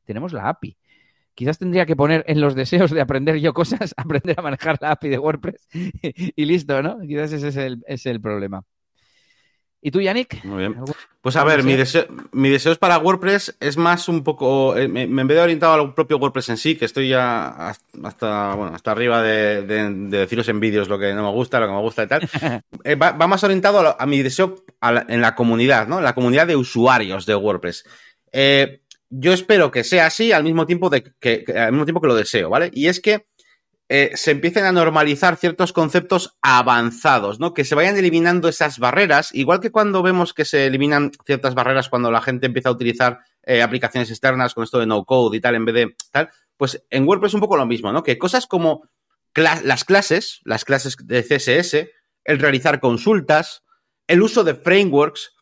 [0.04, 0.76] tenemos la API.
[1.34, 4.92] Quizás tendría que poner en los deseos de aprender yo cosas, aprender a manejar la
[4.92, 7.00] API de WordPress y, y listo, ¿no?
[7.00, 8.64] Quizás ese es el, es el problema.
[9.86, 10.42] ¿Y tú, Yannick?
[10.44, 10.76] Muy bien.
[11.20, 14.88] Pues a ver, mi deseo, mi deseo es para WordPress es más un poco, eh,
[14.88, 17.48] me, en vez de orientado al propio WordPress en sí, que estoy ya
[18.02, 21.60] hasta, bueno, hasta arriba de, de, de deciros en vídeos lo que no me gusta,
[21.60, 22.26] lo que me gusta y tal,
[22.84, 25.98] eh, va, va, más orientado a, a mi deseo a la, en la comunidad, ¿no?
[25.98, 27.84] En la comunidad de usuarios de WordPress.
[28.32, 32.00] Eh, yo espero que sea así al mismo tiempo de que, que, al mismo tiempo
[32.00, 32.70] que lo deseo, ¿vale?
[32.72, 33.26] Y es que
[33.88, 37.52] eh, se empiecen a normalizar ciertos conceptos avanzados, ¿no?
[37.52, 41.90] Que se vayan eliminando esas barreras, igual que cuando vemos que se eliminan ciertas barreras
[41.90, 45.40] cuando la gente empieza a utilizar eh, aplicaciones externas con esto de no code y
[45.40, 48.02] tal, en vez de tal, pues en WordPress un poco lo mismo, ¿no?
[48.02, 48.88] Que cosas como
[49.34, 51.90] las clases, las clases de CSS,
[52.24, 53.64] el realizar consultas,
[54.06, 55.32] el uso de frameworks,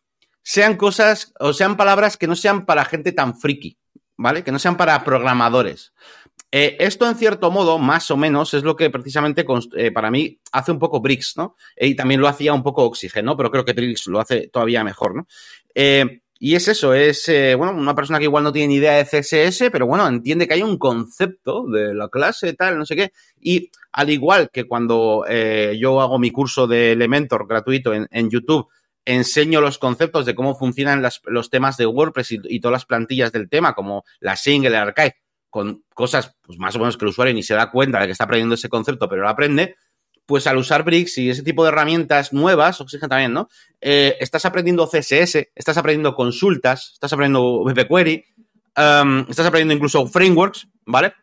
[0.41, 3.77] sean cosas o sean palabras que no sean para gente tan friki,
[4.17, 4.43] ¿vale?
[4.43, 5.93] Que no sean para programadores.
[6.55, 9.43] Eh, esto, en cierto modo, más o menos, es lo que precisamente
[9.75, 11.55] eh, para mí hace un poco Brix, ¿no?
[11.75, 13.35] Eh, y también lo hacía un poco Oxygen, ¿no?
[13.35, 15.27] Pero creo que Brix lo hace todavía mejor, ¿no?
[15.73, 17.25] Y es eso, es,
[17.57, 20.53] bueno, una persona que igual no tiene ni idea de CSS, pero bueno, entiende que
[20.53, 23.13] hay un concepto de la clase, tal, no sé qué.
[23.41, 25.25] Y al igual que cuando
[25.75, 28.67] yo hago mi curso de Elementor gratuito en, YouTube,
[29.05, 33.31] enseño los conceptos de cómo funcionan los temas de WordPress y, y, todas las plantillas
[33.31, 35.22] del tema, como la single, el archive,
[35.53, 38.13] con cosas pues, más o menos que el usuario ni se da cuenta de que
[38.13, 39.75] está aprendiendo ese concepto, pero lo aprende,
[40.25, 43.49] pues al usar Bricks y ese tipo de herramientas nuevas, Oxygen también, ¿no?
[43.79, 48.25] Eh, estás aprendiendo CSS, estás aprendiendo consultas, estás aprendiendo VP Query,
[48.77, 51.13] um, estás aprendiendo incluso frameworks, ¿vale?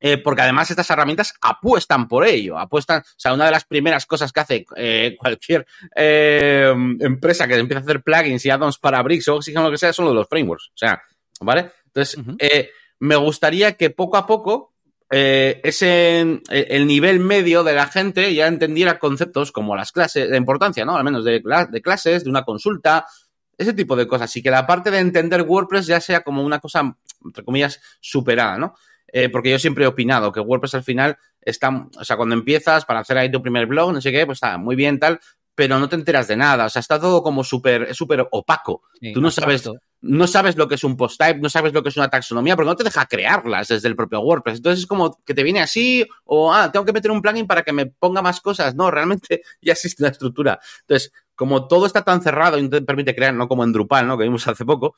[0.00, 4.06] Eh, porque además estas herramientas apuestan por ello, apuestan, o sea, una de las primeras
[4.06, 9.02] cosas que hace eh, cualquier eh, empresa que empieza a hacer plugins y add-ons para
[9.02, 11.02] Bricks o Oxygen o lo que sea son los, los frameworks, o sea,
[11.42, 11.70] ¿vale?
[11.84, 12.68] Entonces, uh -huh
[13.00, 14.74] me gustaría que poco a poco
[15.10, 20.36] eh, ese el nivel medio de la gente ya entendiera conceptos como las clases, de
[20.36, 20.96] importancia, ¿no?
[20.96, 23.06] Al menos de, de, clases, de una consulta,
[23.56, 24.34] ese tipo de cosas.
[24.36, 28.58] Y que la parte de entender WordPress ya sea como una cosa, entre comillas, superada,
[28.58, 28.74] ¿no?
[29.12, 32.84] eh, porque yo siempre he opinado que WordPress al final está, o sea, cuando empiezas
[32.84, 35.20] para hacer ahí tu primer blog, no sé qué, pues está muy bien tal,
[35.54, 38.82] pero no te enteras de nada, o sea, está todo como súper, súper opaco.
[39.14, 39.68] Tú no sabes,
[40.00, 42.54] no sabes lo que es un post type, no sabes lo que es una taxonomía,
[42.54, 44.58] porque no te deja crearlas desde el propio WordPress.
[44.58, 47.62] Entonces es como que te viene así, o ah, tengo que meter un plugin para
[47.62, 48.74] que me ponga más cosas.
[48.74, 50.58] No, realmente ya existe una estructura.
[50.80, 54.06] Entonces, como todo está tan cerrado y no te permite crear, no como en Drupal,
[54.06, 54.16] ¿no?
[54.16, 54.96] Que vimos hace poco,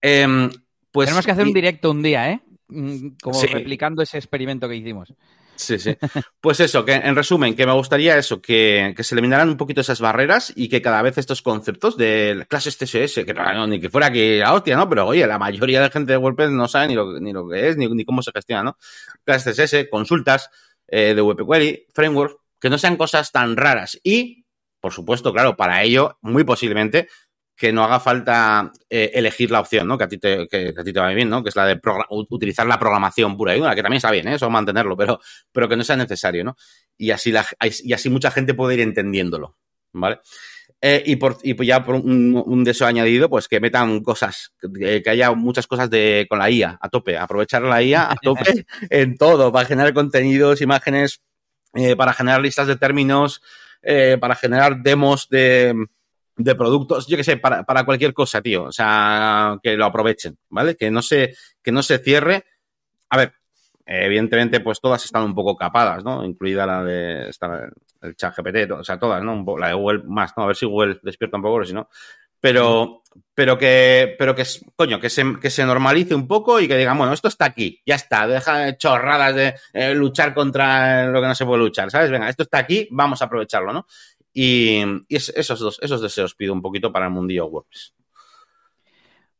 [0.00, 0.50] eh,
[0.90, 1.06] pues.
[1.06, 2.40] Tenemos que hacer un directo un día, ¿eh?
[2.68, 5.12] Mm, como replicando ese experimento que hicimos.
[5.56, 5.96] Sí, sí.
[6.40, 10.00] Pues eso, que en resumen, que me gustaría eso, que, se eliminaran un poquito esas
[10.00, 14.08] barreras y que cada vez estos conceptos de clases TSS, que no, ni que fuera
[14.08, 14.88] aquí la hostia, ¿no?
[14.88, 17.68] Pero oye, la mayoría de gente de WordPress no sabe ni lo, ni lo que
[17.68, 18.78] es, ni, cómo se gestiona, ¿no?
[19.24, 20.50] Clases TSS, consultas
[20.88, 24.00] eh, de WP Query, framework, que no sean cosas tan raras.
[24.02, 24.44] Y,
[24.80, 27.08] por supuesto, claro, para ello, muy posiblemente,
[27.62, 29.96] que no haga falta eh, elegir la opción, ¿no?
[29.96, 31.44] Que a ti te, que, a ti te va bien, ¿no?
[31.44, 34.34] Que es la de utilizar la programación pura y una, que también está bien, ¿eh?
[34.34, 35.20] Eso mantenerlo, pero,
[35.52, 36.56] pero que no sea necesario, ¿no?
[36.98, 37.46] Y así, la,
[37.84, 39.56] y así mucha gente puede ir entendiéndolo,
[39.92, 40.18] ¿vale?
[40.80, 45.00] Eh, y, por, y ya por un, un deseo añadido, pues que metan cosas, que,
[45.08, 49.16] haya muchas cosas de, con la IA a tope, aprovechar la IA a tope en
[49.16, 51.22] todo, para generar contenidos, imágenes,
[51.74, 53.40] eh, para generar listas de términos,
[54.20, 55.74] para generar demos de,
[56.42, 58.64] de productos, yo que sé, para, para, cualquier cosa, tío.
[58.64, 60.76] O sea, que lo aprovechen, ¿vale?
[60.76, 62.44] Que no se, que no se cierre.
[63.10, 63.34] A ver,
[63.86, 66.24] evidentemente, pues todas están un poco capadas, ¿no?
[66.24, 67.30] Incluida la de
[68.02, 69.44] el chat GPT, o sea, todas, ¿no?
[69.58, 70.44] La de Google más, ¿no?
[70.44, 71.88] A ver si Google despierta un poco, si no.
[72.40, 73.02] Pero,
[73.34, 76.98] pero que, pero que, coño, que se, que se normalice un poco y que digan,
[76.98, 81.28] bueno, esto está aquí, ya está, deja de chorradas de eh, luchar contra lo que
[81.28, 82.10] no se puede luchar, ¿sabes?
[82.10, 83.86] Venga, esto está aquí, vamos a aprovecharlo, ¿no?
[84.32, 87.94] Y, esos dos, esos deseos pido un poquito para el mundillo WordPress.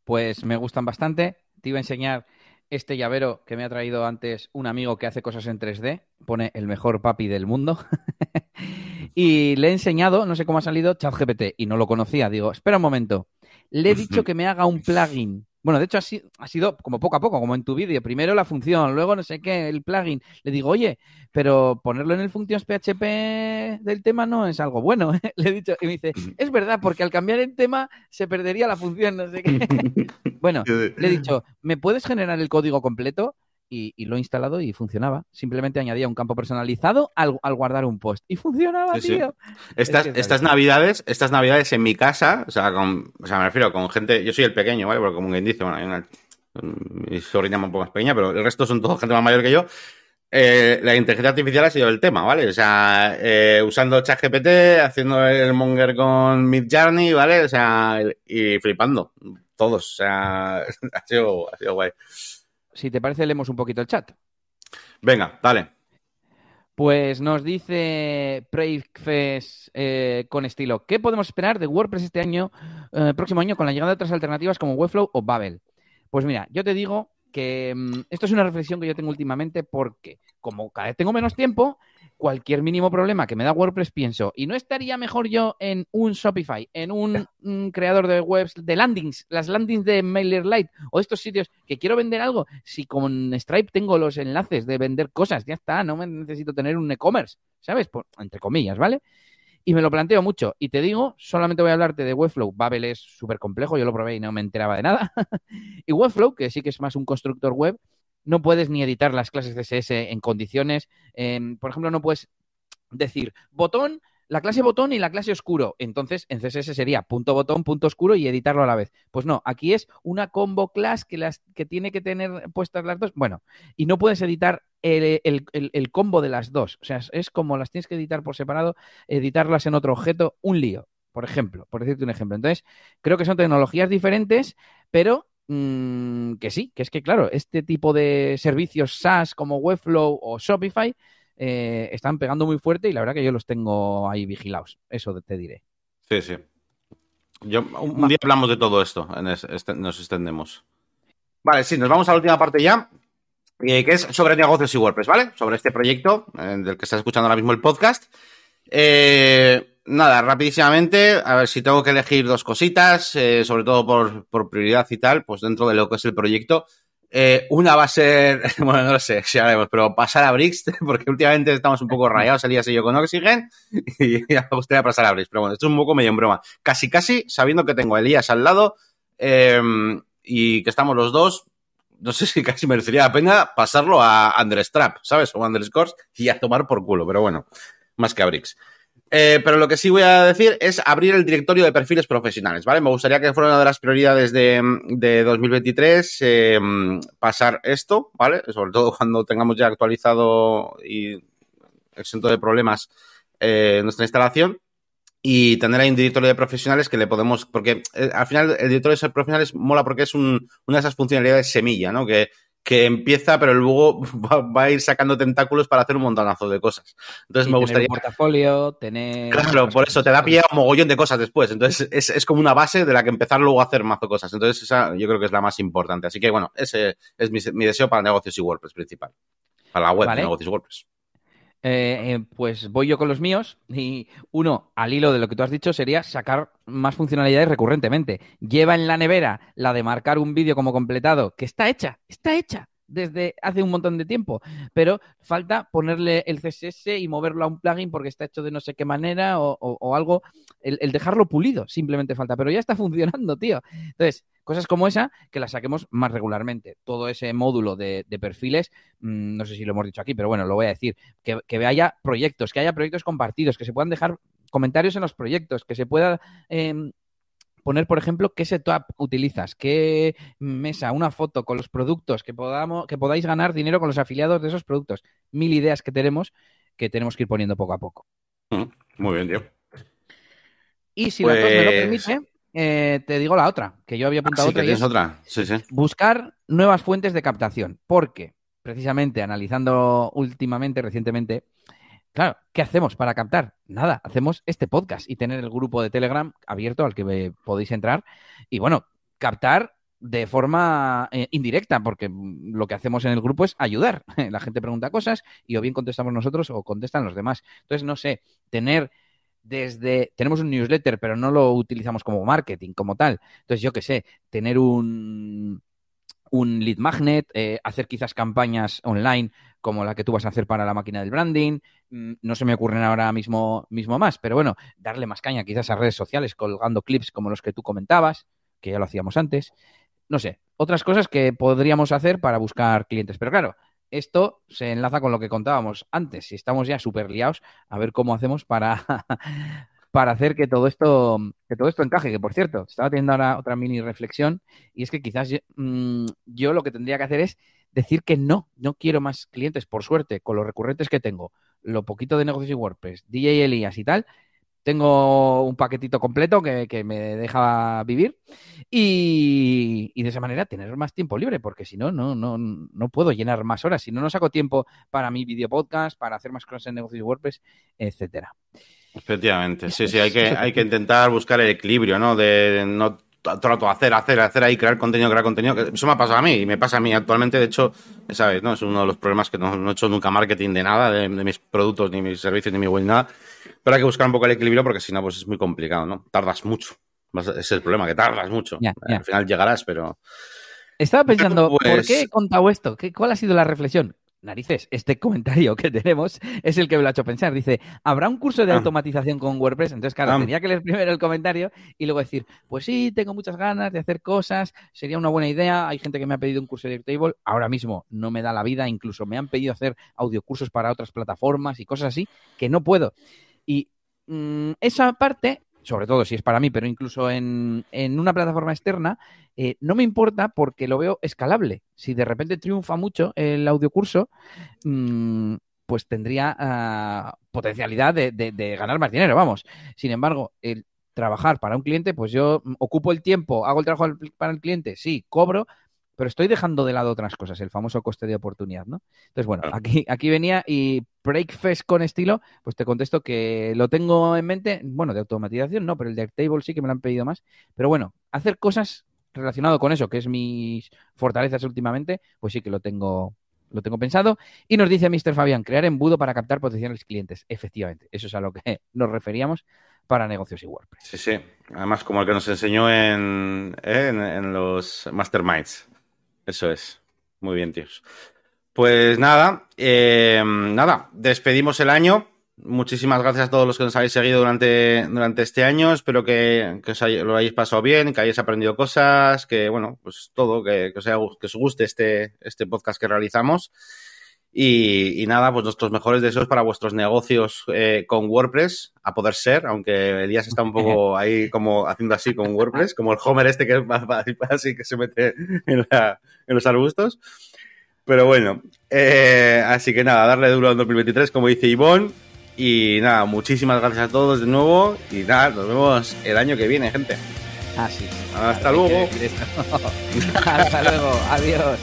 [0.04, 1.36] Pues me gustan bastante.
[1.60, 2.26] Te iba a enseñar
[2.70, 6.02] este llavero que me ha traído antes un amigo que hace cosas en 3D.
[6.26, 7.78] Pone el mejor papi del mundo.
[9.14, 11.54] y le he enseñado, no sé cómo ha salido, ChatGPT.
[11.56, 12.28] Y no lo conocía.
[12.28, 13.28] Digo, espera un momento.
[13.70, 17.16] Le he dicho que me haga un plugin bueno, de hecho ha sido, como poco
[17.16, 18.02] a poco, como en tu vídeo.
[18.02, 20.22] Primero la función, luego no sé qué, el plugin.
[20.42, 20.98] Le digo, oye,
[21.30, 25.12] pero ponerlo en el functions PHP del tema no es algo bueno.
[25.36, 28.66] Le he dicho, y me dice, es verdad, porque al cambiar el tema se perdería
[28.66, 30.06] la función, no sé qué.
[30.40, 33.36] bueno, le he dicho, ¿me puedes generar el código completo?
[33.72, 35.24] Y, lo he instalado y funcionaba.
[35.30, 38.24] Simplemente añadía un campo personalizado al, guardar un post.
[38.28, 39.34] Y funcionaba, tío.
[39.76, 43.72] Estas, estas navidades, estas navidades en mi casa, o sea, con, o sea, me refiero
[43.72, 45.00] con gente, yo soy el pequeño, ¿vale?
[45.00, 46.06] Porque como quien dice, bueno, hay una,
[46.60, 49.50] mi sobrina un poco más pequeña, pero el resto son todos gente más mayor que
[49.50, 49.64] yo.
[50.30, 52.48] Eh, la inteligencia artificial ha sido el tema, ¿vale?
[52.48, 57.44] O sea, eh, usando ChatGPT, haciendo el monger con Midjourney, ¿vale?
[57.44, 59.12] O sea, y flipando.
[59.56, 60.58] Todos, o sea,
[60.92, 61.90] ha sido, ha sido guay
[62.72, 64.12] si te parece, leemos un poquito el chat.
[65.00, 65.70] Venga, dale.
[66.74, 72.50] Pues nos dice Preifes eh, con estilo, ¿qué podemos esperar de WordPress este año,
[72.92, 75.60] eh, próximo año, con la llegada de otras alternativas como Webflow o Babel?
[76.08, 79.64] Pues mira, yo te digo que mm, esto es una reflexión que yo tengo últimamente
[79.64, 81.78] porque como cada vez tengo menos tiempo,
[82.22, 86.12] cualquier mínimo problema que me da WordPress pienso, ¿y no estaría mejor yo en un
[86.12, 87.26] Shopify, en un,
[87.72, 92.20] creador de webs, de landings, las landings de MailerLite o estos sitios que quiero vender
[92.20, 92.46] algo?
[92.62, 96.76] Si con Stripe tengo los enlaces de vender cosas, ya está, no me necesito tener
[96.76, 97.90] un e-commerce, ¿sabes?
[98.20, 99.02] entre comillas, ¿vale?
[99.64, 100.54] Y me lo planteo mucho.
[100.60, 102.52] Y te digo, solamente voy a hablarte de Webflow.
[102.52, 105.12] Babel es súper complejo, yo lo probé y no me enteraba de nada.
[105.86, 107.76] y Webflow, que sí que es más un constructor web,
[108.24, 110.88] no puedes ni editar las clases CSS en condiciones.
[111.14, 112.28] Em, por ejemplo, no puedes
[112.90, 115.76] decir botón, la clase botón y la clase oscuro.
[115.78, 118.90] Entonces, en CSS sería punto botón, punto oscuro y editarlo a la vez.
[119.10, 122.98] Pues no, aquí es una combo class que, las, que tiene que tener puestas las
[122.98, 123.12] dos.
[123.14, 123.42] Bueno,
[123.76, 126.78] y no puedes editar el, combo de las dos.
[126.80, 128.74] O sea, es como las tienes que editar por separado,
[129.06, 132.36] editarlas en otro objeto, un lío, por ejemplo, por decirte un ejemplo.
[132.36, 132.64] Entonces,
[133.02, 134.56] creo que son tecnologías diferentes,
[134.90, 140.18] pero Mm, que sí, que es que, claro, este tipo de servicios SaaS como Webflow
[140.22, 140.94] o Shopify
[141.36, 144.78] eh, están pegando muy fuerte y la verdad que yo los tengo ahí vigilados.
[144.88, 145.62] Eso te diré.
[146.08, 146.36] Sí, sí.
[147.42, 149.08] Yo, un, día hablamos de todo esto,
[149.48, 150.64] este, nos extendemos.
[151.42, 152.88] Vale, sí, nos vamos a la última parte ya,
[153.60, 155.32] eh, que es sobre negocios y WordPress, ¿vale?
[155.34, 158.04] Sobre este proyecto eh, del que estás escuchando ahora mismo el podcast.
[158.70, 163.86] Eh, nada, rapidísimamente, a ver si tengo que elegir dos cositas, eh, sobre todo
[164.30, 166.66] por, prioridad y tal, pues dentro de lo que es el proyecto.
[167.14, 170.64] Eh, una va a ser, bueno, no lo sé, si haremos, pero pasar a Brix,
[170.80, 173.50] porque últimamente estamos un poco rayados, Elías y yo con Oxygen,
[173.98, 176.16] y ya me gustaría pasar a Brix, pero bueno, esto es un poco medio en
[176.16, 176.40] broma.
[176.62, 178.76] Casi, casi, sabiendo que tengo a Elías al lado,
[179.18, 179.60] eh,
[180.22, 181.44] y que estamos los dos,
[182.00, 185.34] no sé si casi merecería la pena pasarlo a Understrap, ¿sabes?
[185.34, 187.46] O Underscores y a tomar por culo, pero bueno,
[187.96, 188.56] más que a Bricks.
[189.14, 192.64] Eh, pero lo que sí voy a decir es abrir el directorio de perfiles profesionales,
[192.64, 192.80] ¿vale?
[192.80, 196.58] Me gustaría que fuera una de las prioridades de, de 2023 eh,
[197.18, 198.40] pasar esto, ¿vale?
[198.48, 201.22] Sobre todo cuando tengamos ya actualizado y
[201.94, 202.88] exento de problemas
[203.38, 204.58] eh, nuestra instalación
[205.20, 208.68] y tener ahí un directorio de profesionales que le podemos, porque eh, al final el
[208.70, 212.06] directorio de profesionales mola porque es un, una de esas funcionalidades semilla, ¿no?
[212.06, 212.30] Que,
[212.62, 214.02] que empieza, pero luego
[214.56, 216.96] va, a ir sacando tentáculos para hacer un montonazo de cosas.
[217.28, 217.86] Entonces me gustaría.
[217.90, 219.30] Un portafolio, tener.
[219.30, 221.50] Claro, por eso te da pie a un mogollón de cosas después.
[221.50, 224.32] Entonces es, es, como una base de la que empezar luego a hacer mazo cosas.
[224.32, 226.06] Entonces esa yo creo que es la más importante.
[226.06, 229.10] Así que bueno, ese es mi, mi deseo para negocios y WordPress principal.
[229.72, 230.86] Para la web de negocios y WordPress.
[231.64, 235.36] Eh, eh, pues voy yo con los míos y uno, al hilo de lo que
[235.36, 238.20] tú has dicho, sería sacar más funcionalidades recurrentemente.
[238.40, 242.34] Lleva en la nevera la de marcar un vídeo como completado, que está hecha, está
[242.34, 244.40] hecha desde hace un montón de tiempo,
[244.72, 248.60] pero falta ponerle el CSS y moverlo a un plugin porque está hecho de no
[248.60, 250.22] sé qué manera o, algo,
[250.60, 253.60] el, dejarlo pulido simplemente falta, pero ya está funcionando, tío.
[253.72, 256.76] Entonces, Cosas como esa que las saquemos más regularmente.
[256.82, 260.44] Todo ese módulo de, perfiles, mm, no sé si lo hemos dicho aquí, pero bueno,
[260.46, 263.88] lo voy a decir, que, que, haya proyectos, que haya proyectos compartidos, que se puedan
[263.88, 264.18] dejar
[264.50, 266.92] comentarios en los proyectos, que se pueda em,
[267.62, 272.86] poner, por ejemplo, qué setup utilizas, qué mesa, una foto con los productos, que, podamos,
[272.86, 275.02] que podáis ganar dinero con los afiliados de esos productos.
[275.30, 276.32] Mil ideas que tenemos
[276.76, 278.06] que tenemos que ir poniendo poco a poco.
[278.50, 278.64] Mm,
[278.98, 279.42] muy bien, tío.
[280.94, 284.06] Y si la tos me lo pues permite, eh, te digo la otra, que yo
[284.06, 284.62] había apuntado otra.
[284.62, 285.20] Que otra.
[285.24, 285.54] Sí, sí.
[285.70, 287.78] Buscar nuevas fuentes de captación.
[287.86, 291.44] Porque, precisamente, analizando últimamente, recientemente,
[292.12, 293.54] claro, ¿qué hacemos para captar?
[293.66, 298.04] Nada, hacemos este podcast y tener el grupo de Telegram abierto al que podéis entrar.
[298.50, 298.86] Y bueno,
[299.18, 304.04] captar de forma eh, indirecta, porque lo que hacemos en el grupo es ayudar.
[304.30, 307.42] La gente pregunta cosas y o bien contestamos nosotros o contestan los demás.
[307.62, 308.90] Entonces, no sé, tener
[309.42, 313.20] desde, tenemos un newsletter, pero no lo utilizamos como marketing, como tal.
[313.40, 315.62] Entonces, yo qué sé, tener un,
[316.32, 319.30] un lead magnet, eh, hacer quizás campañas online
[319.60, 321.60] como la que tú vas a hacer para la máquina del branding.
[321.90, 325.68] Mm, no se me ocurren ahora mismo, mismo más, pero bueno, darle más caña quizás
[325.68, 328.26] a redes sociales colgando clips como los que tú comentabas,
[328.62, 329.52] que ya lo hacíamos antes.
[330.08, 333.18] No sé, otras cosas que podríamos hacer para buscar clientes.
[333.18, 333.54] Pero claro,
[333.90, 336.28] esto se enlaza con lo que contábamos antes.
[336.28, 338.86] Si estamos ya súper liados, a ver cómo hacemos para,
[339.92, 341.18] para hacer que todo esto
[341.48, 342.10] que todo esto encaje.
[342.10, 344.42] Que por cierto, estaba teniendo ahora otra mini reflexión
[344.74, 347.38] y es que quizás yo, mm, yo, lo que tendría que hacer es
[347.72, 351.32] decir que no, no quiero más clientes, por suerte, con los recurrentes que tengo,
[351.62, 354.06] lo poquito de negocios y WordPress, DJ Elías y tal,
[354.62, 358.18] tengo un paquetito completo que, me deja vivir
[358.70, 363.12] y, de esa manera tener más tiempo libre, porque si no, no, no, no puedo
[363.12, 363.82] llenar más horas.
[363.82, 367.00] Si no, no saco tiempo para mi video podcast, para hacer más cosas en negocios
[367.00, 367.42] y WordPress,
[367.78, 368.34] etcétera.
[368.94, 372.14] Efectivamente, sí, sí, hay que, hay que intentar buscar el equilibrio, ¿no?
[372.14, 375.54] De no trato hacer, hacer, hacer ahí, crear contenido, crear contenido.
[375.72, 377.38] Eso me ha pasado a mí y me pasa a mí actualmente.
[377.38, 377.72] De hecho,
[378.10, 378.42] ¿sabes?
[378.42, 378.52] ¿no?
[378.54, 381.38] Es uno de los problemas que no, he hecho nunca marketing de nada, de, mis
[381.38, 383.06] productos, ni mis servicios, ni mi web, nada.
[383.62, 385.86] Pero hay que buscar un poco el equilibrio porque si no, pues es muy complicado,
[385.86, 386.04] ¿no?
[386.10, 386.74] Tardas mucho.
[387.14, 388.58] Ese es el problema, que tardas mucho.
[388.86, 389.98] Al final llegarás, pero...
[390.78, 392.76] Estaba pensando, ¿por qué he pues contado esto?
[392.76, 393.94] ¿Qué, ¿Cuál ha sido la reflexión?
[394.22, 397.32] Narices, este comentario que tenemos es el que me lo ha hecho pensar.
[397.32, 398.56] Dice, ¿habrá un curso de ah.
[398.56, 399.72] automatización con WordPress?
[399.72, 400.18] Entonces, claro, ah.
[400.18, 403.80] tenía que leer primero el comentario y luego decir, pues sí, tengo muchas ganas de
[403.80, 405.68] hacer cosas, sería una buena idea.
[405.68, 408.32] Hay gente que me ha pedido un curso de Airtable, ahora mismo no me da
[408.32, 412.08] la vida, incluso me han pedido hacer audiocursos para otras plataformas y cosas así,
[412.38, 412.94] que no puedo.
[413.44, 413.68] Y
[414.06, 418.98] mm, esa parte sobre todo si es para mí, pero incluso en, una plataforma externa,
[419.36, 421.62] eh, no me importa porque lo veo escalable.
[421.74, 424.08] Si de repente triunfa mucho el audiocurso,
[424.64, 425.36] mmm,
[425.66, 429.44] pues tendría uh, potencialidad de, de, ganar más dinero, vamos.
[429.76, 433.96] Sin embargo, el trabajar para un cliente, pues yo ocupo el tiempo, hago el trabajo
[434.18, 435.46] para el cliente, sí, cobro,
[435.96, 438.80] pero estoy dejando de lado otras cosas, el famoso coste de oportunidad, ¿no?
[439.08, 444.16] Entonces, bueno, aquí, aquí venía y Breakfast con estilo, pues te contesto que lo tengo
[444.16, 446.80] en mente, bueno, de automatización no, pero el de Airtable sí que me lo han
[446.80, 447.22] pedido más,
[447.54, 448.84] pero bueno, hacer cosas
[449.14, 453.14] relacionado con eso, que es mis fortalezas últimamente, pues sí que lo tengo
[453.50, 454.18] lo tengo pensado.
[454.48, 455.14] Y nos dice Mr.
[455.14, 457.26] Fabián, crear embudo para captar potenciales clientes.
[457.28, 458.40] Efectivamente, eso es a lo que
[458.72, 459.44] nos referíamos
[459.86, 460.84] para negocios y WordPress.
[460.84, 461.20] Sí, sí.
[461.54, 465.68] Además, como el que nos enseñó en, en los Masterminds.
[466.26, 466.80] Eso es.
[467.20, 467.82] Muy bien, tíos.
[468.52, 472.08] Pues nada, eh, nada, despedimos el año.
[472.36, 475.72] muchísimas gracias a todos los que nos habéis seguido durante, durante este año.
[475.72, 480.42] Espero que, os lo hayáis pasado bien, que hayáis aprendido cosas, que, bueno, pues todo,
[480.42, 483.52] que, que, os, haya, que os guste este, este podcast que realizamos.
[484.34, 489.12] Y, y, nada, pues nuestros mejores deseos para vuestros negocios eh, con WordPress, a poder
[489.12, 493.26] ser, aunque Elías está un poco ahí como haciendo así con WordPress, como el Homer
[493.26, 493.62] este que
[494.30, 495.14] así que se mete
[495.46, 496.98] en, la, en los arbustos.
[497.84, 501.90] Pero bueno, eh, así que nada, darle duro al 2023, como dice Ivonne.
[502.36, 504.78] Y nada, muchísimas gracias a todos de nuevo.
[504.90, 506.96] Y nada, nos vemos el año que viene, gente.
[507.56, 507.86] Ah, sí.
[508.16, 508.88] Hasta luego.
[510.24, 510.92] Hasta luego.
[511.10, 511.58] Adiós.